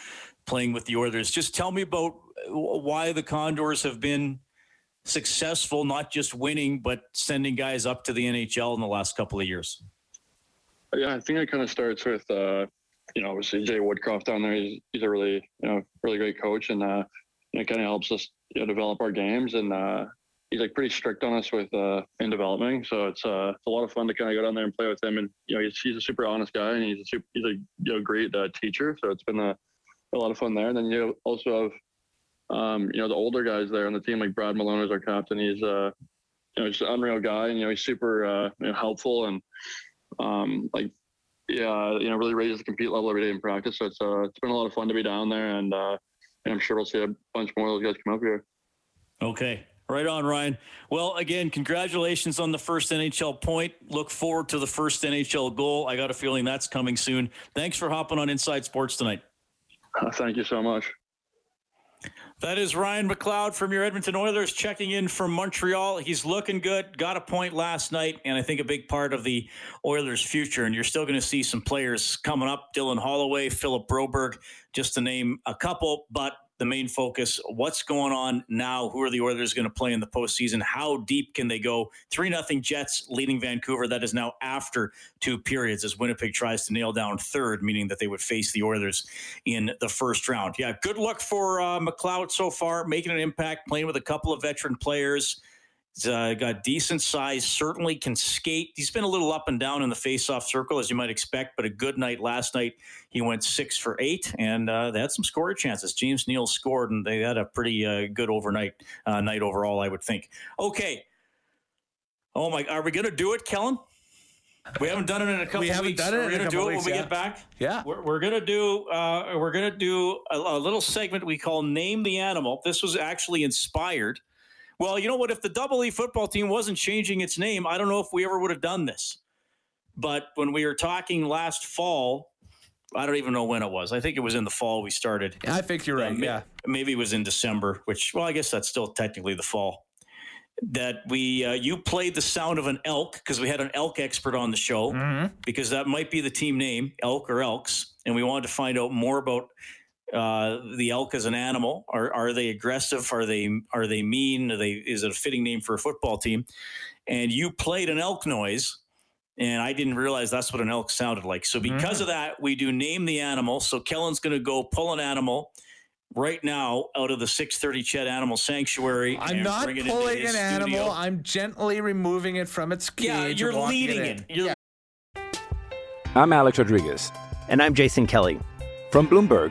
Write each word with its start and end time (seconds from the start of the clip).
playing 0.47 0.73
with 0.73 0.85
the 0.87 0.97
Oilers. 0.97 1.31
Just 1.31 1.55
tell 1.55 1.71
me 1.71 1.83
about 1.83 2.15
why 2.49 3.13
the 3.13 3.23
Condors 3.23 3.83
have 3.83 4.01
been 4.01 4.41
successful, 5.05 5.85
not 5.85 6.11
just 6.11 6.35
winning, 6.35 6.81
but 6.81 7.03
sending 7.13 7.55
guys 7.55 7.87
up 7.87 8.05
to 8.05 8.13
the 8.13 8.25
NHL 8.25 8.75
in 8.75 8.81
the 8.81 8.87
last 8.87 9.17
couple 9.17 9.39
of 9.39 9.47
years. 9.47 9.83
Yeah, 10.97 11.15
I 11.15 11.21
think 11.21 11.39
it 11.39 11.51
kind 11.51 11.63
of 11.63 11.71
starts 11.71 12.05
with 12.05 12.29
uh, 12.31 12.67
you 13.15 13.23
know, 13.23 13.31
obviously 13.31 13.63
Jay 13.63 13.79
Woodcroft 13.79 14.25
down 14.25 14.43
there, 14.43 14.55
he's, 14.55 14.81
he's 14.93 15.03
a 15.03 15.11
really, 15.11 15.49
you 15.61 15.69
know, 15.69 15.83
really 16.03 16.19
great 16.19 16.41
coach 16.41 16.71
and, 16.71 16.83
uh, 16.83 17.05
it 17.53 17.69
kind 17.69 17.81
of 17.81 17.87
helps 17.87 18.11
us 18.11 18.29
you 18.55 18.61
know, 18.61 18.67
develop 18.67 19.01
our 19.01 19.13
games 19.13 19.55
and, 19.55 19.73
uh, 19.73 20.07
he's 20.51 20.61
like 20.61 20.75
pretty 20.75 20.91
strict 20.91 21.25
on 21.25 21.33
us 21.33 21.53
with, 21.53 21.73
uh, 21.75 22.03
in 22.21 22.31
developing. 22.31 22.85
So 22.85 23.07
it's, 23.07 23.25
uh, 23.25 23.53
it's 23.57 23.67
a 23.67 23.71
lot 23.71 23.85
of 23.85 23.93
fun 23.93 24.07
to 24.07 24.15
kind 24.15 24.31
of 24.31 24.37
go 24.37 24.43
down 24.43 24.55
there 24.55 24.65
and 24.65 24.75
play 24.75 24.87
with 24.87 25.03
him. 25.03 25.19
And, 25.19 25.29
you 25.47 25.57
know, 25.57 25.63
he's, 25.63 25.79
he's 25.81 25.97
a 25.97 26.01
super 26.01 26.27
honest 26.27 26.53
guy 26.53 26.73
and 26.73 26.85
he's 26.85 27.01
a 27.01 27.05
super, 27.07 27.25
he's 27.35 27.45
a, 27.45 27.55
you 27.83 27.93
know, 27.93 28.01
great, 28.01 28.35
uh, 28.35 28.49
teacher. 28.61 28.97
So 29.03 29.11
it's 29.11 29.25
been 29.25 29.41
a, 29.41 29.57
a 30.15 30.19
lot 30.19 30.31
of 30.31 30.39
fun 30.39 30.55
there. 30.55 30.69
And 30.69 30.77
then 30.77 30.87
you 30.87 31.17
also 31.25 31.65
have, 32.51 32.57
um, 32.57 32.91
you 32.93 33.01
know, 33.01 33.09
the 33.09 33.15
older 33.15 33.43
guys 33.43 33.71
there 33.71 33.87
on 33.87 33.93
the 33.93 34.01
team, 34.01 34.21
like 34.21 34.35
Brad 34.35 34.55
Malone 34.55 34.85
is 34.85 34.91
our 34.91 35.01
captain. 35.01 35.39
He's, 35.39 35.63
uh, 35.63 35.91
you 36.57 36.63
know, 36.63 36.67
he's 36.67 36.81
an 36.81 36.89
unreal 36.89 37.19
guy 37.21 37.49
and, 37.49 37.59
you 37.59 37.65
know, 37.65 37.71
he's 37.71 37.85
super, 37.85 38.25
uh, 38.25 38.51
you 38.61 38.69
know, 38.69 38.75
helpful 38.75 39.27
and, 39.27 39.43
um, 40.21 40.71
like 40.73 40.91
yeah, 41.49 41.99
you 41.99 42.09
know, 42.09 42.17
really 42.17 42.35
raises 42.35 42.59
the 42.59 42.65
compete 42.65 42.91
level 42.91 43.11
every 43.11 43.23
day 43.23 43.31
in 43.31 43.41
practice. 43.41 43.79
So 43.79 43.87
it's 43.87 43.99
uh, 44.01 44.23
it's 44.23 44.39
been 44.39 44.51
a 44.51 44.57
lot 44.57 44.67
of 44.67 44.73
fun 44.73 44.89
to 44.89 44.95
be 44.95 45.03
down 45.03 45.29
there, 45.29 45.57
and 45.57 45.73
uh, 45.73 45.97
and 46.45 46.53
I'm 46.53 46.61
sure 46.61 46.77
we'll 46.77 46.87
see 46.87 47.03
a 47.03 47.09
bunch 47.33 47.51
more 47.57 47.69
of 47.69 47.75
those 47.75 47.93
guys 47.93 48.03
come 48.05 48.15
up 48.15 48.21
here. 48.21 48.45
Okay. 49.23 49.67
Right 49.87 50.07
on, 50.07 50.25
Ryan. 50.25 50.57
Well, 50.91 51.15
again, 51.17 51.51
congratulations 51.51 52.41
on 52.41 52.53
the 52.53 52.59
first 52.59 52.91
NHL 52.91 53.41
point. 53.43 53.75
Look 53.91 54.09
forward 54.09 54.49
to 54.49 54.59
the 54.59 54.67
first 54.67 55.03
NHL 55.03 55.55
goal. 55.55 55.87
I 55.87 55.97
got 55.97 56.11
a 56.11 56.15
feeling 56.15 56.45
that's 56.45 56.67
coming 56.67 56.97
soon. 56.97 57.29
Thanks 57.55 57.77
for 57.77 57.91
hopping 57.91 58.19
on 58.19 58.31
Inside 58.31 58.65
Sports 58.65 58.97
tonight. 58.97 59.23
Uh, 60.01 60.11
thank 60.11 60.39
you 60.39 60.45
so 60.45 60.63
much. 60.63 60.91
That 62.45 62.59
is 62.59 62.77
Ryan 62.77 63.09
McLeod 63.09 63.55
from 63.55 63.73
your 63.73 63.85
Edmonton 63.85 64.15
Oilers 64.15 64.53
checking 64.53 64.91
in 64.91 65.09
from 65.09 65.33
Montreal. 65.33 65.97
He's 65.97 66.27
looking 66.27 66.61
good, 66.61 66.99
got 66.99 67.17
a 67.17 67.21
point 67.23 67.55
last 67.55 67.91
night, 67.91 68.21
and 68.27 68.37
I 68.37 68.43
think 68.43 68.61
a 68.61 68.65
big 68.65 68.87
part 68.87 69.15
of 69.15 69.25
the 69.25 69.49
Oilers' 69.83 70.21
future. 70.21 70.67
And 70.67 70.75
you're 70.75 70.85
still 70.85 71.05
going 71.05 71.15
to 71.15 71.23
see 71.23 71.43
some 71.43 71.63
players 71.63 72.17
coming 72.17 72.47
up 72.47 72.75
Dylan 72.77 72.99
Holloway, 72.99 73.49
Philip 73.49 73.89
Broberg, 73.89 74.37
just 74.75 74.93
to 74.93 75.01
name 75.01 75.39
a 75.47 75.55
couple. 75.55 76.05
But 76.11 76.35
the 76.59 76.65
main 76.65 76.89
focus. 76.89 77.41
What's 77.47 77.83
going 77.83 78.13
on 78.13 78.45
now? 78.49 78.89
Who 78.91 79.03
are 79.03 79.11
the 79.11 79.21
Oilers 79.21 79.53
going 79.55 79.65
to 79.65 79.71
play 79.71 79.93
in 79.93 80.01
the 80.01 80.07
postseason? 80.07 80.63
How 80.63 80.99
deep 80.99 81.35
can 81.35 81.49
they 81.49 81.59
go? 81.59 81.91
3 82.11 82.29
nothing 82.29 82.63
Jets 82.63 83.07
leading 83.11 83.41
Vancouver. 83.41 83.89
That 83.89 84.05
is 84.05 84.15
now 84.15 84.35
after 84.43 84.93
two 85.21 85.39
periods 85.39 85.85
as 85.85 85.99
Winnipeg 85.99 86.33
tries 86.33 86.67
to 86.67 86.73
nail 86.73 86.93
down 86.93 87.19
third, 87.19 87.63
meaning 87.63 87.89
that 87.89 87.99
they 87.99 88.07
would 88.07 88.21
face 88.21 88.53
the 88.53 88.63
Oilers 88.63 89.07
in 89.47 89.71
the 89.81 89.89
first 89.89 90.29
round. 90.29 90.55
Yeah, 90.59 90.73
good 90.83 90.99
luck 90.99 91.21
for 91.21 91.61
uh, 91.61 91.81
McLeod 91.81 92.31
so 92.31 92.51
far, 92.51 92.85
making 92.85 93.13
an 93.13 93.19
impact, 93.19 93.69
playing 93.69 93.87
with 93.87 93.97
a 93.97 94.01
couple 94.01 94.33
of 94.33 94.43
veteran 94.43 94.77
players. 94.77 95.41
He's 95.95 96.07
uh, 96.07 96.35
got 96.35 96.65
decent 96.65 97.03
size, 97.03 97.47
certainly 97.47 97.95
can 97.95 98.17
skate. 98.17 98.73
He's 98.75 98.91
been 98.91 99.05
a 99.05 99.09
little 99.09 99.33
up 99.33 99.47
and 99.47 99.61
down 99.61 99.83
in 99.83 99.89
the 99.89 99.95
faceoff 99.95 100.43
circle, 100.43 100.81
as 100.81 100.91
you 100.91 100.97
might 100.97 101.11
expect, 101.11 101.57
but 101.57 101.65
a 101.65 101.71
good 101.71 101.99
night 101.99 102.21
last 102.21 102.55
night. 102.55 102.75
He 103.11 103.21
went 103.21 103.45
six 103.45 103.79
for 103.79 103.97
eight, 104.01 104.35
and 104.39 104.69
uh, 104.69 104.91
they 104.91 105.01
had 105.01 105.13
some 105.13 105.25
scoring 105.25 105.57
chances. 105.57 105.93
James 105.93 106.27
Neal 106.27 106.47
scored, 106.47 106.91
and 106.91 107.07
they 107.07 107.21
had 107.21 107.37
a 107.37 107.45
pretty 107.45 107.87
uh, 107.87 108.09
good 108.13 108.29
overnight 108.29 108.75
uh, 109.07 109.21
night 109.21 109.43
overall, 109.43 109.81
I 109.81 109.89
would 109.89 110.03
think. 110.03 110.31
Okay. 110.59 111.05
Oh, 112.35 112.51
my. 112.51 112.65
Are 112.65 112.83
we 112.83 112.91
going 112.91 113.05
to 113.05 113.15
do 113.15 113.35
it, 113.35 113.45
Kellen? 113.45 113.79
We 114.81 114.89
haven't 114.89 115.07
done 115.07 115.23
it 115.23 115.29
in 115.29 115.41
a 115.41 115.45
couple 115.45 115.61
we 115.61 115.69
haven't 115.69 115.87
weeks. 115.87 116.03
done 116.03 116.15
it 116.15 116.17
We're 116.17 116.31
going 116.31 116.45
to 116.45 116.49
do 116.49 116.63
it 116.63 116.73
weeks, 116.73 116.85
when 116.87 116.93
we 116.93 116.97
yeah. 116.97 117.03
get 117.03 117.11
back. 117.11 117.39
Yeah. 117.59 117.83
We're, 117.85 118.03
we're 118.03 118.19
going 118.19 118.33
to 118.33 118.45
do 118.45 118.89
uh, 118.89 119.35
we're 119.37 119.53
going 119.53 119.71
to 119.71 119.77
do 119.77 120.21
a, 120.31 120.39
a 120.39 120.59
little 120.59 120.81
segment 120.81 121.25
we 121.25 121.37
call 121.37 121.63
"Name 121.63 122.03
the 122.03 122.19
Animal." 122.19 122.63
This 122.65 122.83
was 122.83 122.97
actually 122.97 123.45
inspired. 123.45 124.21
Well, 124.81 124.99
you 124.99 125.09
know 125.09 125.17
what? 125.17 125.31
If 125.31 125.41
the 125.41 125.49
Double 125.49 125.85
E 125.85 125.91
football 125.91 126.27
team 126.27 126.49
wasn't 126.49 126.77
changing 126.79 127.21
its 127.21 127.39
name, 127.39 127.67
I 127.67 127.79
don't 127.79 127.89
know 127.89 128.01
if 128.01 128.09
we 128.13 128.25
ever 128.25 128.39
would 128.39 128.51
have 128.51 128.61
done 128.61 128.87
this. 128.87 129.19
But 129.97 130.25
when 130.35 130.53
we 130.53 130.67
were 130.67 130.75
talking 130.75 131.25
last 131.27 131.67
fall, 131.67 132.33
I 132.97 133.07
don't 133.07 133.17
even 133.17 133.33
know 133.33 133.45
when 133.45 133.63
it 133.63 133.71
was. 133.71 133.93
I 133.93 134.01
think 134.01 134.17
it 134.17 134.21
was 134.21 134.35
in 134.35 134.45
the 134.45 134.51
fall 134.51 134.83
we 134.83 134.91
started. 134.91 135.37
I 135.47 135.61
think 135.63 135.87
you're 135.87 135.97
right. 135.99 136.13
Uh, 136.13 136.17
yeah. 136.17 136.43
Maybe 136.67 136.93
it 136.93 136.99
was 136.99 137.13
in 137.13 137.23
December, 137.23 137.83
which, 137.85 138.13
well, 138.15 138.25
I 138.25 138.33
guess 138.33 138.51
that's 138.51 138.69
still 138.69 138.89
technically 138.89 139.35
the 139.35 139.43
fall. 139.43 139.87
That 140.71 141.03
we, 141.09 141.45
uh, 141.45 141.53
you 141.53 141.77
played 141.77 142.15
the 142.15 142.21
sound 142.23 142.59
of 142.61 142.67
an 142.69 142.79
elk 142.85 143.15
because 143.15 143.41
we 143.41 143.49
had 143.49 143.61
an 143.61 143.71
elk 143.75 143.99
expert 143.99 144.35
on 144.37 144.51
the 144.51 144.57
show 144.57 144.93
Mm-hmm. 144.93 145.35
because 145.45 145.71
that 145.71 145.87
might 145.89 146.11
be 146.11 146.21
the 146.21 146.31
team 146.31 146.59
name, 146.59 146.93
elk 147.03 147.29
or 147.31 147.43
elks. 147.43 147.95
And 148.07 148.15
we 148.15 148.23
wanted 148.23 148.47
to 148.49 148.53
find 148.55 148.79
out 148.79 148.93
more 148.93 149.19
about 149.19 149.49
uh, 150.15 150.61
the 150.77 150.91
elk 150.91 151.15
as 151.15 151.25
an 151.25 151.35
animal. 151.35 151.85
Are, 151.89 152.13
are 152.13 152.33
they 152.33 152.51
aggressive? 152.51 153.13
Are 153.13 153.27
they, 153.27 153.51
are 153.73 153.87
they 153.87 154.03
mean? 154.03 154.53
Are 154.53 154.57
they, 154.57 154.73
is 154.73 155.03
it 155.03 155.11
a 155.11 155.15
fitting 155.15 155.43
name 155.43 155.61
for 155.61 155.75
a 155.75 155.79
football 155.79 156.19
team? 156.19 156.45
And 157.07 157.33
you 157.33 157.51
played 157.51 157.91
an 157.91 157.99
elk 157.99 158.27
noise 158.27 158.79
and 159.39 159.61
I 159.61 159.73
didn't 159.73 159.97
realize 159.97 160.31
that's 160.31 160.53
what 160.53 160.63
an 160.63 160.71
elk 160.71 160.91
sounded 160.91 161.25
like. 161.25 161.45
So 161.45 161.59
because 161.59 162.01
of 162.01 162.07
that, 162.07 162.41
we 162.41 162.55
do 162.55 162.71
name 162.71 163.05
the 163.05 163.21
animal. 163.21 163.61
So 163.61 163.81
Kellen's 163.81 164.21
going 164.21 164.33
to 164.33 164.39
go 164.39 164.63
pull 164.63 164.93
an 164.93 165.01
animal 165.01 165.51
right 166.15 166.43
now 166.45 166.87
out 166.97 167.11
of 167.11 167.19
the 167.19 167.27
630 167.27 167.83
Ched 167.83 168.09
Animal 168.09 168.37
Sanctuary. 168.37 169.19
I'm 169.19 169.37
and 169.37 169.45
not 169.45 169.65
bring 169.65 169.77
it 169.77 169.81
into 169.81 169.93
pulling 169.93 170.19
his 170.19 170.35
an 170.35 170.41
animal. 170.41 170.91
I'm 170.91 171.23
gently 171.23 171.81
removing 171.81 172.37
it 172.37 172.49
from 172.49 172.71
its 172.71 172.89
cage. 172.91 173.07
Yeah, 173.09 173.27
you're 173.27 173.53
leading 173.53 173.99
in. 173.99 174.05
it. 174.05 174.25
You're 174.29 174.47
Yeah. 174.47 174.55
I'm 176.15 176.33
Alex 176.33 176.59
Rodriguez. 176.59 177.11
And 177.49 177.61
I'm 177.61 177.75
Jason 177.75 178.07
Kelly. 178.07 178.39
From 178.93 179.09
Bloomberg, 179.09 179.51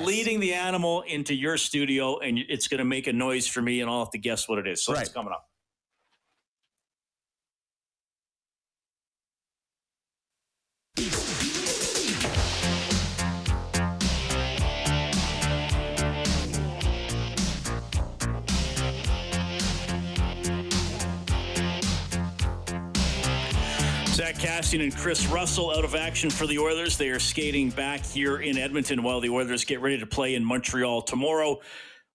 Leading 0.00 0.40
the 0.40 0.54
animal 0.54 1.02
into 1.02 1.34
your 1.34 1.56
studio, 1.56 2.18
and 2.18 2.38
it's 2.48 2.68
going 2.68 2.78
to 2.78 2.84
make 2.84 3.06
a 3.06 3.12
noise 3.12 3.46
for 3.46 3.62
me, 3.62 3.80
and 3.80 3.90
I'll 3.90 4.00
have 4.00 4.10
to 4.10 4.18
guess 4.18 4.48
what 4.48 4.58
it 4.58 4.66
is. 4.66 4.84
So 4.84 4.92
it's 4.94 5.08
coming 5.08 5.32
up. 5.32 5.48
Zack 24.34 24.62
Kassian 24.62 24.82
and 24.82 24.96
Kris 24.96 25.26
Russell 25.26 25.70
out 25.70 25.84
of 25.84 25.94
action 25.94 26.30
for 26.30 26.46
the 26.46 26.58
Oilers. 26.58 26.96
They 26.96 27.10
are 27.10 27.18
skating 27.18 27.70
back 27.70 28.04
here 28.04 28.38
in 28.38 28.56
Edmonton 28.56 29.02
while 29.02 29.20
the 29.20 29.28
Oilers 29.28 29.64
get 29.64 29.80
ready 29.80 29.98
to 29.98 30.06
play 30.06 30.34
in 30.34 30.44
Montreal 30.44 31.02
tomorrow. 31.02 31.60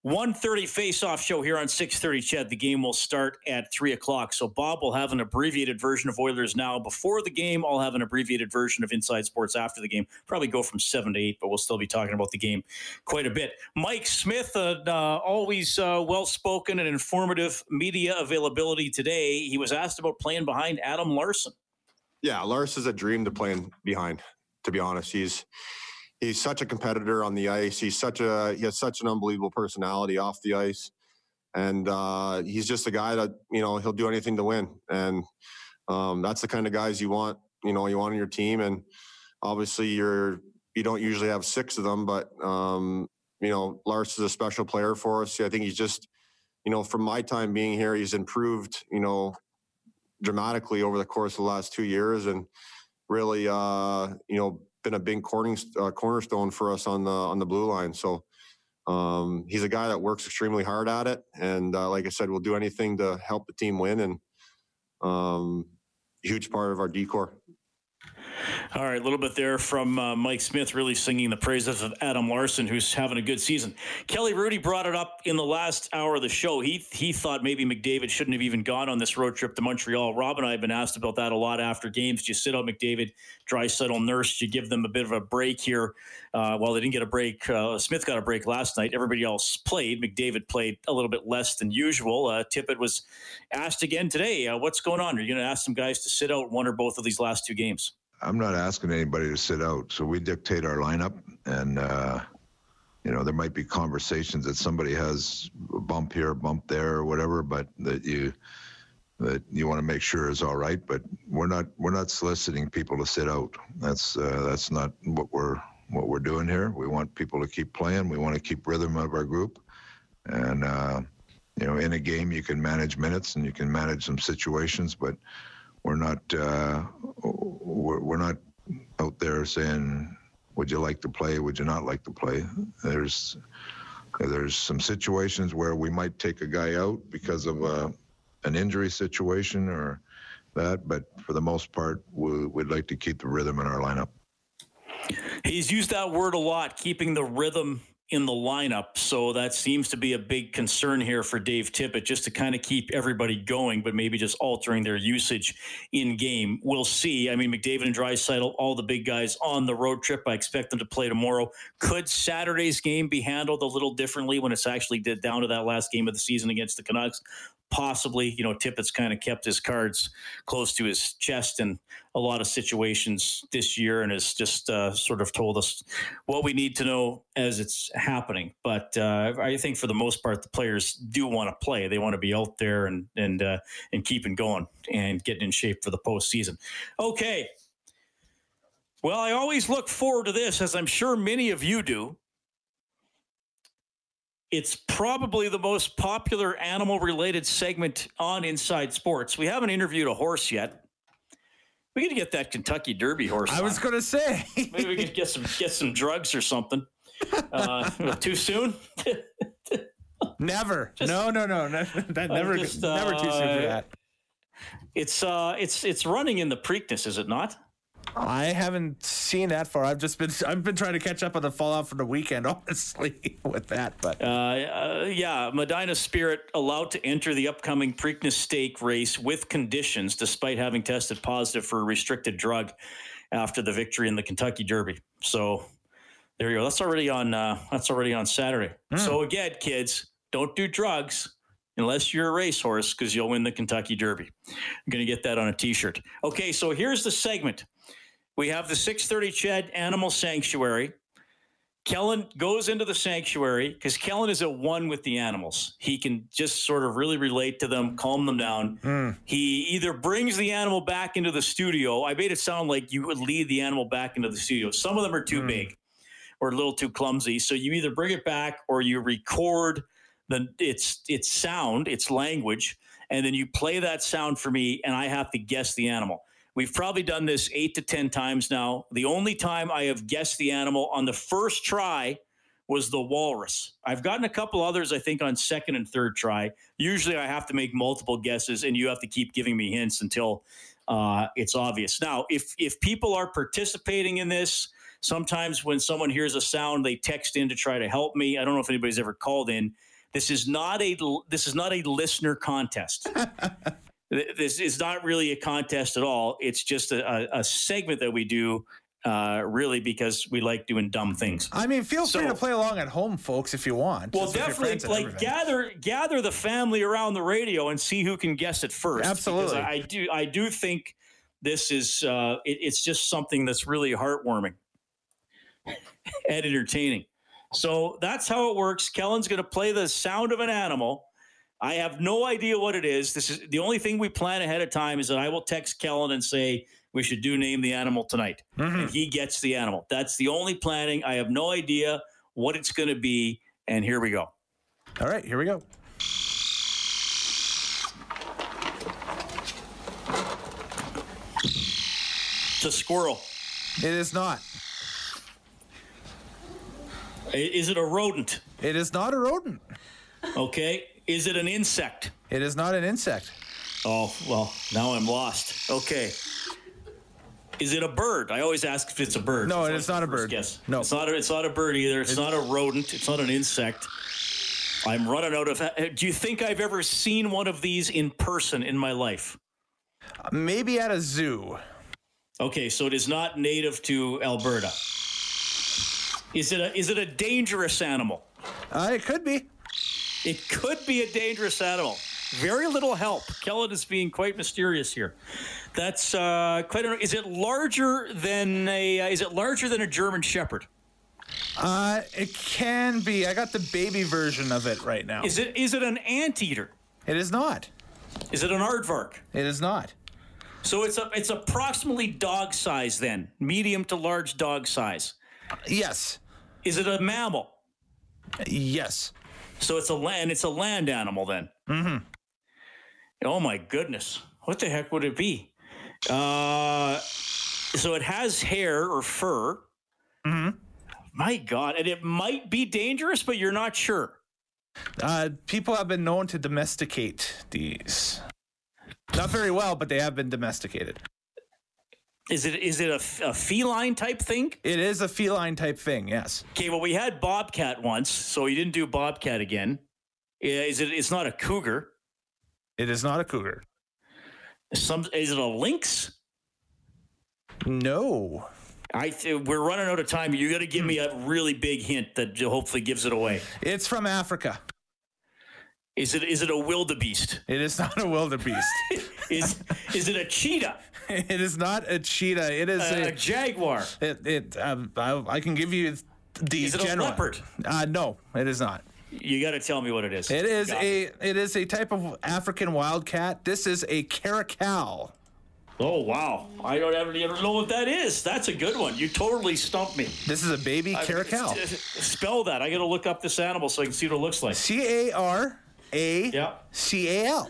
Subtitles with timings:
[0.06, 4.34] 1.30 face-off show here on 6.30 Ched The game will start at 3 o'clock.
[4.34, 7.66] So Bob will have an abbreviated version of Oilers Now before the game.
[7.66, 10.08] I'll have an abbreviated version of Inside Sports after the game.
[10.26, 12.64] Probably go from 7 to 8, but we'll still be talking about the game
[13.06, 13.52] quite a bit.
[13.76, 19.40] Mike Smith, uh, uh, always uh, well-spoken and informative media availability today.
[19.48, 21.54] He was asked about playing behind Adam Larsson.
[22.22, 24.22] Yeah, Lars is a dream to play in behind.
[24.66, 25.46] To be honest, he's
[26.20, 27.80] he's such a competitor on the ice.
[27.80, 30.92] He's such a he has such an unbelievable personality off the ice,
[31.56, 34.68] and uh, he's just a guy that you know he'll do anything to win.
[34.90, 35.24] And
[35.88, 37.38] um, that's the kind of guys you want.
[37.64, 38.60] You know, you want on your team.
[38.60, 38.84] And
[39.42, 40.42] obviously, you're
[40.76, 43.08] you don't usually have six of them, but um,
[43.40, 45.40] you know, Lars is a special player for us.
[45.40, 46.10] I think he's just
[46.66, 48.84] you know from my time being here, he's improved.
[48.92, 49.36] You know
[50.22, 52.46] dramatically over the course of the last two years and
[53.08, 57.38] really uh you know been a big corning, uh, cornerstone for us on the on
[57.38, 57.94] the blue line.
[57.94, 58.24] So
[58.88, 62.30] um he's a guy that works extremely hard at it and uh, like i said
[62.30, 64.20] we'll do anything to help the team win and
[65.02, 65.66] um
[66.24, 67.38] huge part of our decor
[68.76, 71.94] All right, a little bit there from uh, Mike Smith, really singing the praises of
[72.02, 73.74] Adam Larsson, who's having a good season.
[74.08, 76.60] Kelly Hrudey brought it up in the last hour of the show.
[76.60, 80.16] He he thought maybe McDavid shouldn't have even gone on this road trip to Montreal.
[80.16, 82.24] Rob and I have been asked about that a lot after games.
[82.24, 83.12] Do you sit out McDavid,
[83.50, 84.38] Draisaitl Nurse?
[84.38, 85.94] Do you give them a bit of a break here?
[86.34, 87.50] Uh, well, they didn't get a break.
[87.50, 88.92] Uh, Smith got a break last night.
[88.94, 90.02] Everybody else played.
[90.02, 92.28] McDavid played a little bit less than usual.
[92.28, 93.02] Uh, Tippett was
[93.52, 95.18] asked again today, uh, "What's going on?
[95.18, 97.20] Are you going to ask some guys to sit out one or both of these
[97.20, 99.92] last two games?" I'm not asking anybody to sit out.
[99.92, 101.14] So we dictate our lineup,
[101.46, 102.20] and uh,
[103.04, 106.96] you know there might be conversations that somebody has a bump here, a bump there,
[106.96, 108.34] or whatever, but that you
[109.20, 110.86] that you want to make sure is all right.
[110.86, 113.56] But we're not we're not soliciting people to sit out.
[113.78, 116.72] That's uh, that's not what we're what we're doing here.
[116.72, 118.10] We want people to keep playing.
[118.10, 119.60] We want to keep rhythm of our group,
[120.26, 121.02] and uh,
[121.60, 124.94] you know in a game you can manage minutes and you can manage some situations,
[124.94, 125.16] but
[125.84, 126.84] we're not uh,
[127.24, 128.38] we're, we're not
[129.00, 130.16] out there saying
[130.56, 131.40] would you like to play?
[131.40, 132.44] Would you not like to play?
[132.84, 133.38] There's
[134.20, 137.94] there's some situations where we might take a guy out because of a,
[138.44, 140.02] an injury situation or
[140.56, 143.80] that but for the most part we, we'd like to keep the rhythm in our
[143.80, 144.10] lineup.
[145.46, 148.98] He's used that word a lot, keeping the rhythm in the lineup.
[148.98, 152.56] So that seems to be a big concern here for Dave Tippett, just to kind
[152.56, 155.56] of keep everybody going, but maybe just altering their usage
[155.92, 156.60] in game.
[156.64, 157.30] We'll see.
[157.30, 160.24] I mean, McDavid and Draisaitl, all the big guys on the road trip.
[160.28, 161.52] I expect them to play tomorrow.
[161.80, 165.92] Could Saturday's game be handled a little differently when it's actually down to that last
[165.92, 167.22] game of the season against the Canucks?
[167.72, 170.10] Possibly, you know, Tippett's kind of kept his cards
[170.46, 171.80] close to his chest in
[172.16, 175.84] a lot of situations this year and has just uh, sort of told us
[176.26, 178.54] what we need to know as it's happening.
[178.64, 181.88] But uh, I think for the most part, the players do want to play.
[181.88, 183.60] They want to be out there and and uh,
[183.94, 186.58] and keeping going and getting in shape for the postseason.
[187.00, 187.48] Okay.
[189.02, 192.18] Well, I always look forward to this, as I'm sure many of you do.
[194.52, 199.38] It's probably the most popular animal related segment on Inside Sports.
[199.38, 200.86] We haven't interviewed a horse yet.
[201.96, 203.52] We to get that Kentucky Derby horse.
[203.52, 204.46] I was going to say.
[204.56, 206.86] Maybe we could get some get some drugs or something.
[207.52, 208.74] Uh, too soon?
[210.40, 210.94] Never.
[211.02, 211.68] no, no, no.
[211.68, 213.90] no that never, just, never too soon for uh, that.
[214.96, 217.56] It's uh, it's it's running in the Preakness, is it not?
[218.16, 219.84] I haven't seen that far.
[219.84, 222.48] I've just been I've been trying to catch up on the fallout from the weekend,
[222.48, 223.96] honestly, with that.
[224.02, 229.50] But Uh, uh, yeah, Medina Spirit allowed to enter the upcoming Preakness Stake race with
[229.50, 232.72] conditions, despite having tested positive for a restricted drug
[233.32, 234.98] after the victory in the Kentucky Derby.
[235.22, 235.66] So
[236.40, 236.64] there you go.
[236.64, 237.34] That's already on.
[237.34, 238.74] Uh, that's already on Saturday.
[238.96, 241.36] So again, kids, don't do drugs
[241.78, 244.30] unless you're a racehorse, because you'll win the Kentucky Derby.
[244.50, 244.56] I'm
[244.90, 246.02] going to get that on a T-shirt.
[246.26, 247.64] Okay, so here's the segment.
[248.40, 250.94] We have the 6:30 CHED Animal Sanctuary.
[251.84, 255.76] Kellen goes into the sanctuary because Kellen is at one with the animals.
[255.78, 258.80] He can just sort of really relate to them, calm them down.
[258.82, 259.18] Mm.
[259.26, 262.06] He either brings the animal back into the studio.
[262.06, 264.72] I made it sound like you would lead the animal back into the studio.
[264.72, 265.76] Some of them are too big
[266.40, 267.40] or a little too clumsy.
[267.40, 269.84] So you either bring it back or you record
[270.30, 272.78] the its its sound, its language,
[273.10, 276.24] and then you play that sound for me, and I have to guess the animal.
[276.60, 278.86] We've probably done this eight to 10 times now.
[278.92, 282.20] The only time I have guessed the animal on the first try
[282.68, 283.76] was the walrus.
[283.86, 286.52] I've gotten a couple others, I think, on second and third try.
[286.78, 290.02] Usually I have to make multiple guesses, and you have to keep giving me hints
[290.02, 290.44] until
[290.90, 292.02] uh, it's obvious.
[292.02, 294.68] Now, if, if people are participating in this,
[295.00, 298.38] sometimes when someone hears a sound, they text in to try to help me.
[298.38, 299.76] I don't know if anybody's ever called in.
[300.14, 300.98] This is not a
[301.30, 303.08] this is not a listener contest.
[304.10, 306.38] this is not really a contest at all.
[306.40, 308.66] It's just a, a, segment that we do,
[309.06, 311.48] uh, really, because we like doing dumb things.
[311.52, 314.16] I mean, feel free to play along at home, folks, if you want.
[314.16, 318.04] Well, just with your definitely, like gather gather the family around the radio and see
[318.04, 319.04] who can guess it first.
[319.04, 319.60] because Absolutely.
[319.60, 320.96] I, I do I do think
[321.42, 324.56] this is uh, it, it's just something that's really heartwarming
[325.66, 325.76] and
[326.46, 327.06] entertaining.
[327.54, 328.90] So that's how it works.
[328.90, 331.06] Kellen's going to play the sound of an animal.
[331.62, 333.14] I have no idea what it is.
[333.14, 335.80] This is the only thing we plan ahead of time is that I will text
[335.80, 338.80] Kellen and say we should do name the animal tonight, mm-hmm.
[338.80, 339.86] and he gets the animal.
[339.90, 341.04] That's the only planning.
[341.04, 342.02] I have no idea
[342.34, 344.30] what it's going to be, and here we go.
[345.02, 345.62] All right, here we go.
[351.44, 353.20] It's a squirrel.
[353.78, 354.40] It is not.
[357.34, 358.40] Is it a rodent?
[358.62, 359.62] It is not a rodent.
[360.36, 360.86] Okay.
[361.10, 362.12] Is it an insect?
[362.30, 363.32] It is not an insect.
[363.84, 365.72] Oh, well, now I'm lost.
[365.72, 366.12] Okay.
[367.60, 368.30] Is it a bird?
[368.30, 369.50] I always ask if it's a bird.
[369.50, 370.30] No, It's it not a bird.
[370.30, 370.60] Guess.
[370.68, 370.82] No.
[370.82, 372.02] It's not a, it's not a bird either.
[372.02, 372.94] It's, not a rodent.
[372.94, 373.88] It's not an insect.
[374.86, 375.96] I'm running out of.
[375.96, 379.36] Do you think I've ever seen one of these in person in my life?
[380.32, 381.58] Maybe at a zoo.
[382.40, 384.72] Okay, so it is not native to Alberta.
[386.36, 388.24] Is it a is it a dangerous animal?
[388.72, 389.48] Uh, it could be.
[390.26, 391.98] It could be a dangerous animal.
[392.32, 393.24] Very little help.
[393.42, 395.16] Kellen is being quite mysterious here.
[395.74, 396.86] That's uh, quite.
[396.86, 399.02] A, is it larger than a?
[399.02, 400.68] Uh, is it larger than a German Shepherd?
[401.58, 403.26] Uh, it can be.
[403.26, 405.24] I got the baby version of it right now.
[405.24, 405.58] Is it?
[405.58, 406.72] Is it an anteater?
[407.08, 407.70] It is not.
[408.32, 409.14] Is it an aardvark?
[409.34, 409.94] It is not.
[410.62, 415.14] So it's a it's approximately dog size then, medium to large dog size.
[415.68, 416.20] Yes.
[416.64, 417.52] Is it a mammal?
[418.46, 419.14] Yes.
[419.60, 420.32] So it's a land.
[420.32, 421.50] It's a land animal then.
[421.70, 421.98] Mm-hmm.
[423.26, 424.22] Oh my goodness.
[424.44, 425.52] What the heck would it be?
[426.10, 429.60] Uh, so it has hair or fur.
[430.26, 430.58] Mm-hmm.
[431.14, 431.76] My God.
[431.78, 434.14] And it might be dangerous, but you're not sure.
[435.02, 438.22] Uh, people have been known to domesticate these.
[439.16, 441.00] Not very well, but they have been domesticated.
[442.30, 443.00] Is it is it a
[443.34, 444.54] feline type thing?
[444.64, 446.44] It is a feline type thing, yes.
[446.52, 449.80] Okay, well we had bobcat once, so you didn't do bobcat again.
[450.42, 450.90] Yeah, Is it?
[450.94, 451.90] It's not a cougar.
[452.78, 453.64] It is not a cougar.
[454.74, 456.12] Some is it a lynx?
[457.66, 458.48] No.
[458.94, 460.34] I th- we're running out of time.
[460.34, 463.42] You got to give me a really big hint that hopefully gives it away.
[463.62, 464.60] It's from Africa.
[465.96, 467.42] Is it is it a wildebeest?
[467.48, 468.68] It is not a wildebeest.
[469.30, 469.62] is
[469.94, 470.78] is it a cheetah?
[471.30, 472.54] it is not a cheetah.
[472.54, 473.84] It is A, a, a jaguar?
[474.00, 475.96] It, it um, I, I can give you
[476.42, 477.08] the Is it a general.
[477.10, 477.40] leopard?
[477.66, 478.84] Uh, no, it is not.
[479.12, 480.30] You got to tell me what it is.
[480.30, 483.44] It is Got a it is a type of African wildcat.
[483.44, 485.16] This is a caracal.
[485.80, 486.48] Oh wow!
[486.64, 488.22] I don't ever, ever know what that is.
[488.22, 488.98] That's a good one.
[488.98, 490.10] You totally stumped me.
[490.28, 491.56] This is a baby caracal.
[491.56, 492.62] Spell that.
[492.62, 494.56] I got to look up this animal so I can see what it looks like.
[494.56, 495.58] C A R
[495.94, 496.34] A C A L.
[496.34, 496.52] Yeah.
[496.72, 497.50] C A L.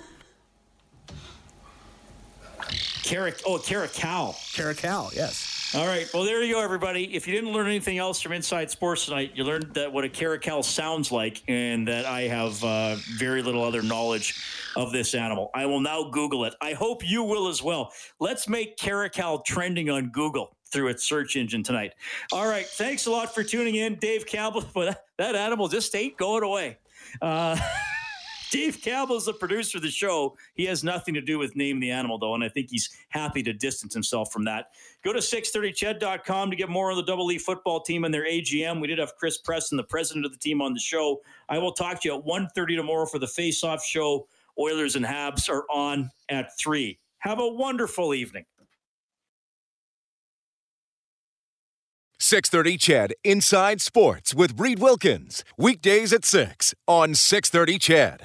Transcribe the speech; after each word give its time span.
Oh, 3.11 3.57
caracal. 3.57 4.35
Caracal. 4.53 5.09
Yes. 5.15 5.73
All 5.75 5.87
right. 5.87 6.07
Well, 6.13 6.23
there 6.23 6.43
you 6.43 6.53
go, 6.53 6.61
everybody. 6.61 7.15
If 7.15 7.27
you 7.27 7.33
didn't 7.33 7.53
learn 7.53 7.65
anything 7.65 7.97
else 7.97 8.21
from 8.21 8.33
Inside 8.33 8.69
Sports 8.69 9.05
tonight, 9.05 9.31
you 9.33 9.43
learned 9.43 9.73
that 9.73 9.91
what 9.91 10.03
a 10.03 10.09
caracal 10.09 10.61
sounds 10.61 11.11
like, 11.11 11.41
and 11.47 11.87
that 11.87 12.05
I 12.05 12.21
have 12.21 12.63
uh, 12.63 12.97
very 13.17 13.41
little 13.41 13.63
other 13.63 13.81
knowledge 13.81 14.39
of 14.75 14.91
this 14.91 15.15
animal. 15.15 15.49
I 15.55 15.65
will 15.65 15.79
now 15.79 16.03
Google 16.11 16.45
it. 16.45 16.53
I 16.61 16.73
hope 16.73 17.07
you 17.07 17.23
will 17.23 17.47
as 17.47 17.63
well. 17.63 17.91
Let's 18.19 18.47
make 18.47 18.77
caracal 18.77 19.39
trending 19.39 19.89
on 19.89 20.09
Google 20.09 20.55
through 20.71 20.89
its 20.89 21.03
search 21.03 21.35
engine 21.35 21.63
tonight. 21.63 21.93
All 22.31 22.47
right. 22.47 22.65
Thanks 22.65 23.07
a 23.07 23.11
lot 23.11 23.33
for 23.33 23.43
tuning 23.43 23.75
in, 23.75 23.95
Dave 23.95 24.27
Campbell. 24.27 24.65
But 24.73 24.85
that, 24.85 25.03
that 25.17 25.35
animal 25.35 25.67
just 25.67 25.95
ain't 25.95 26.15
going 26.17 26.43
away. 26.43 26.77
Uh, 27.21 27.57
Dave 28.51 28.81
Campbell's 28.81 29.25
the 29.25 29.33
producer 29.33 29.77
of 29.77 29.83
the 29.83 29.91
show. 29.91 30.35
He 30.55 30.65
has 30.65 30.83
nothing 30.83 31.13
to 31.13 31.21
do 31.21 31.37
with 31.37 31.55
name 31.55 31.79
the 31.79 31.91
animal, 31.91 32.17
though, 32.17 32.33
and 32.35 32.43
I 32.43 32.49
think 32.49 32.69
he's 32.69 32.89
happy 33.09 33.43
to 33.43 33.53
distance 33.53 33.93
himself 33.93 34.31
from 34.31 34.43
that. 34.45 34.71
Go 35.03 35.13
to 35.13 35.19
630ched.com 35.19 36.49
to 36.49 36.55
get 36.55 36.69
more 36.69 36.91
on 36.91 36.97
the 36.97 37.03
Double 37.03 37.31
E 37.31 37.37
football 37.37 37.81
team 37.81 38.03
and 38.03 38.13
their 38.13 38.25
AGM. 38.25 38.81
We 38.81 38.87
did 38.87 38.99
have 38.99 39.15
Chris 39.17 39.39
Presson, 39.41 39.77
the 39.77 39.83
president 39.83 40.25
of 40.25 40.31
the 40.31 40.39
team, 40.39 40.61
on 40.61 40.73
the 40.73 40.79
show. 40.79 41.21
I 41.47 41.57
will 41.59 41.73
talk 41.73 42.01
to 42.01 42.09
you 42.09 42.17
at 42.17 42.25
1.30 42.25 42.75
tomorrow 42.75 43.05
for 43.05 43.19
the 43.19 43.27
face-off 43.27 43.83
show. 43.83 44.27
Oilers 44.57 44.95
and 44.95 45.05
Habs 45.05 45.49
are 45.49 45.65
on 45.71 46.09
at 46.29 46.57
3. 46.57 46.99
Have 47.19 47.39
a 47.39 47.47
wonderful 47.47 48.13
evening. 48.13 48.45
630 52.21 52.77
Ched 52.77 53.11
Inside 53.23 53.79
Sports 53.79 54.35
with 54.35 54.59
Reid 54.59 54.79
Wilkins. 54.79 55.45
Weekdays 55.57 56.11
at 56.11 56.25
6 56.25 56.75
on 56.85 57.15
630 57.15 57.79
Ched. 57.79 58.17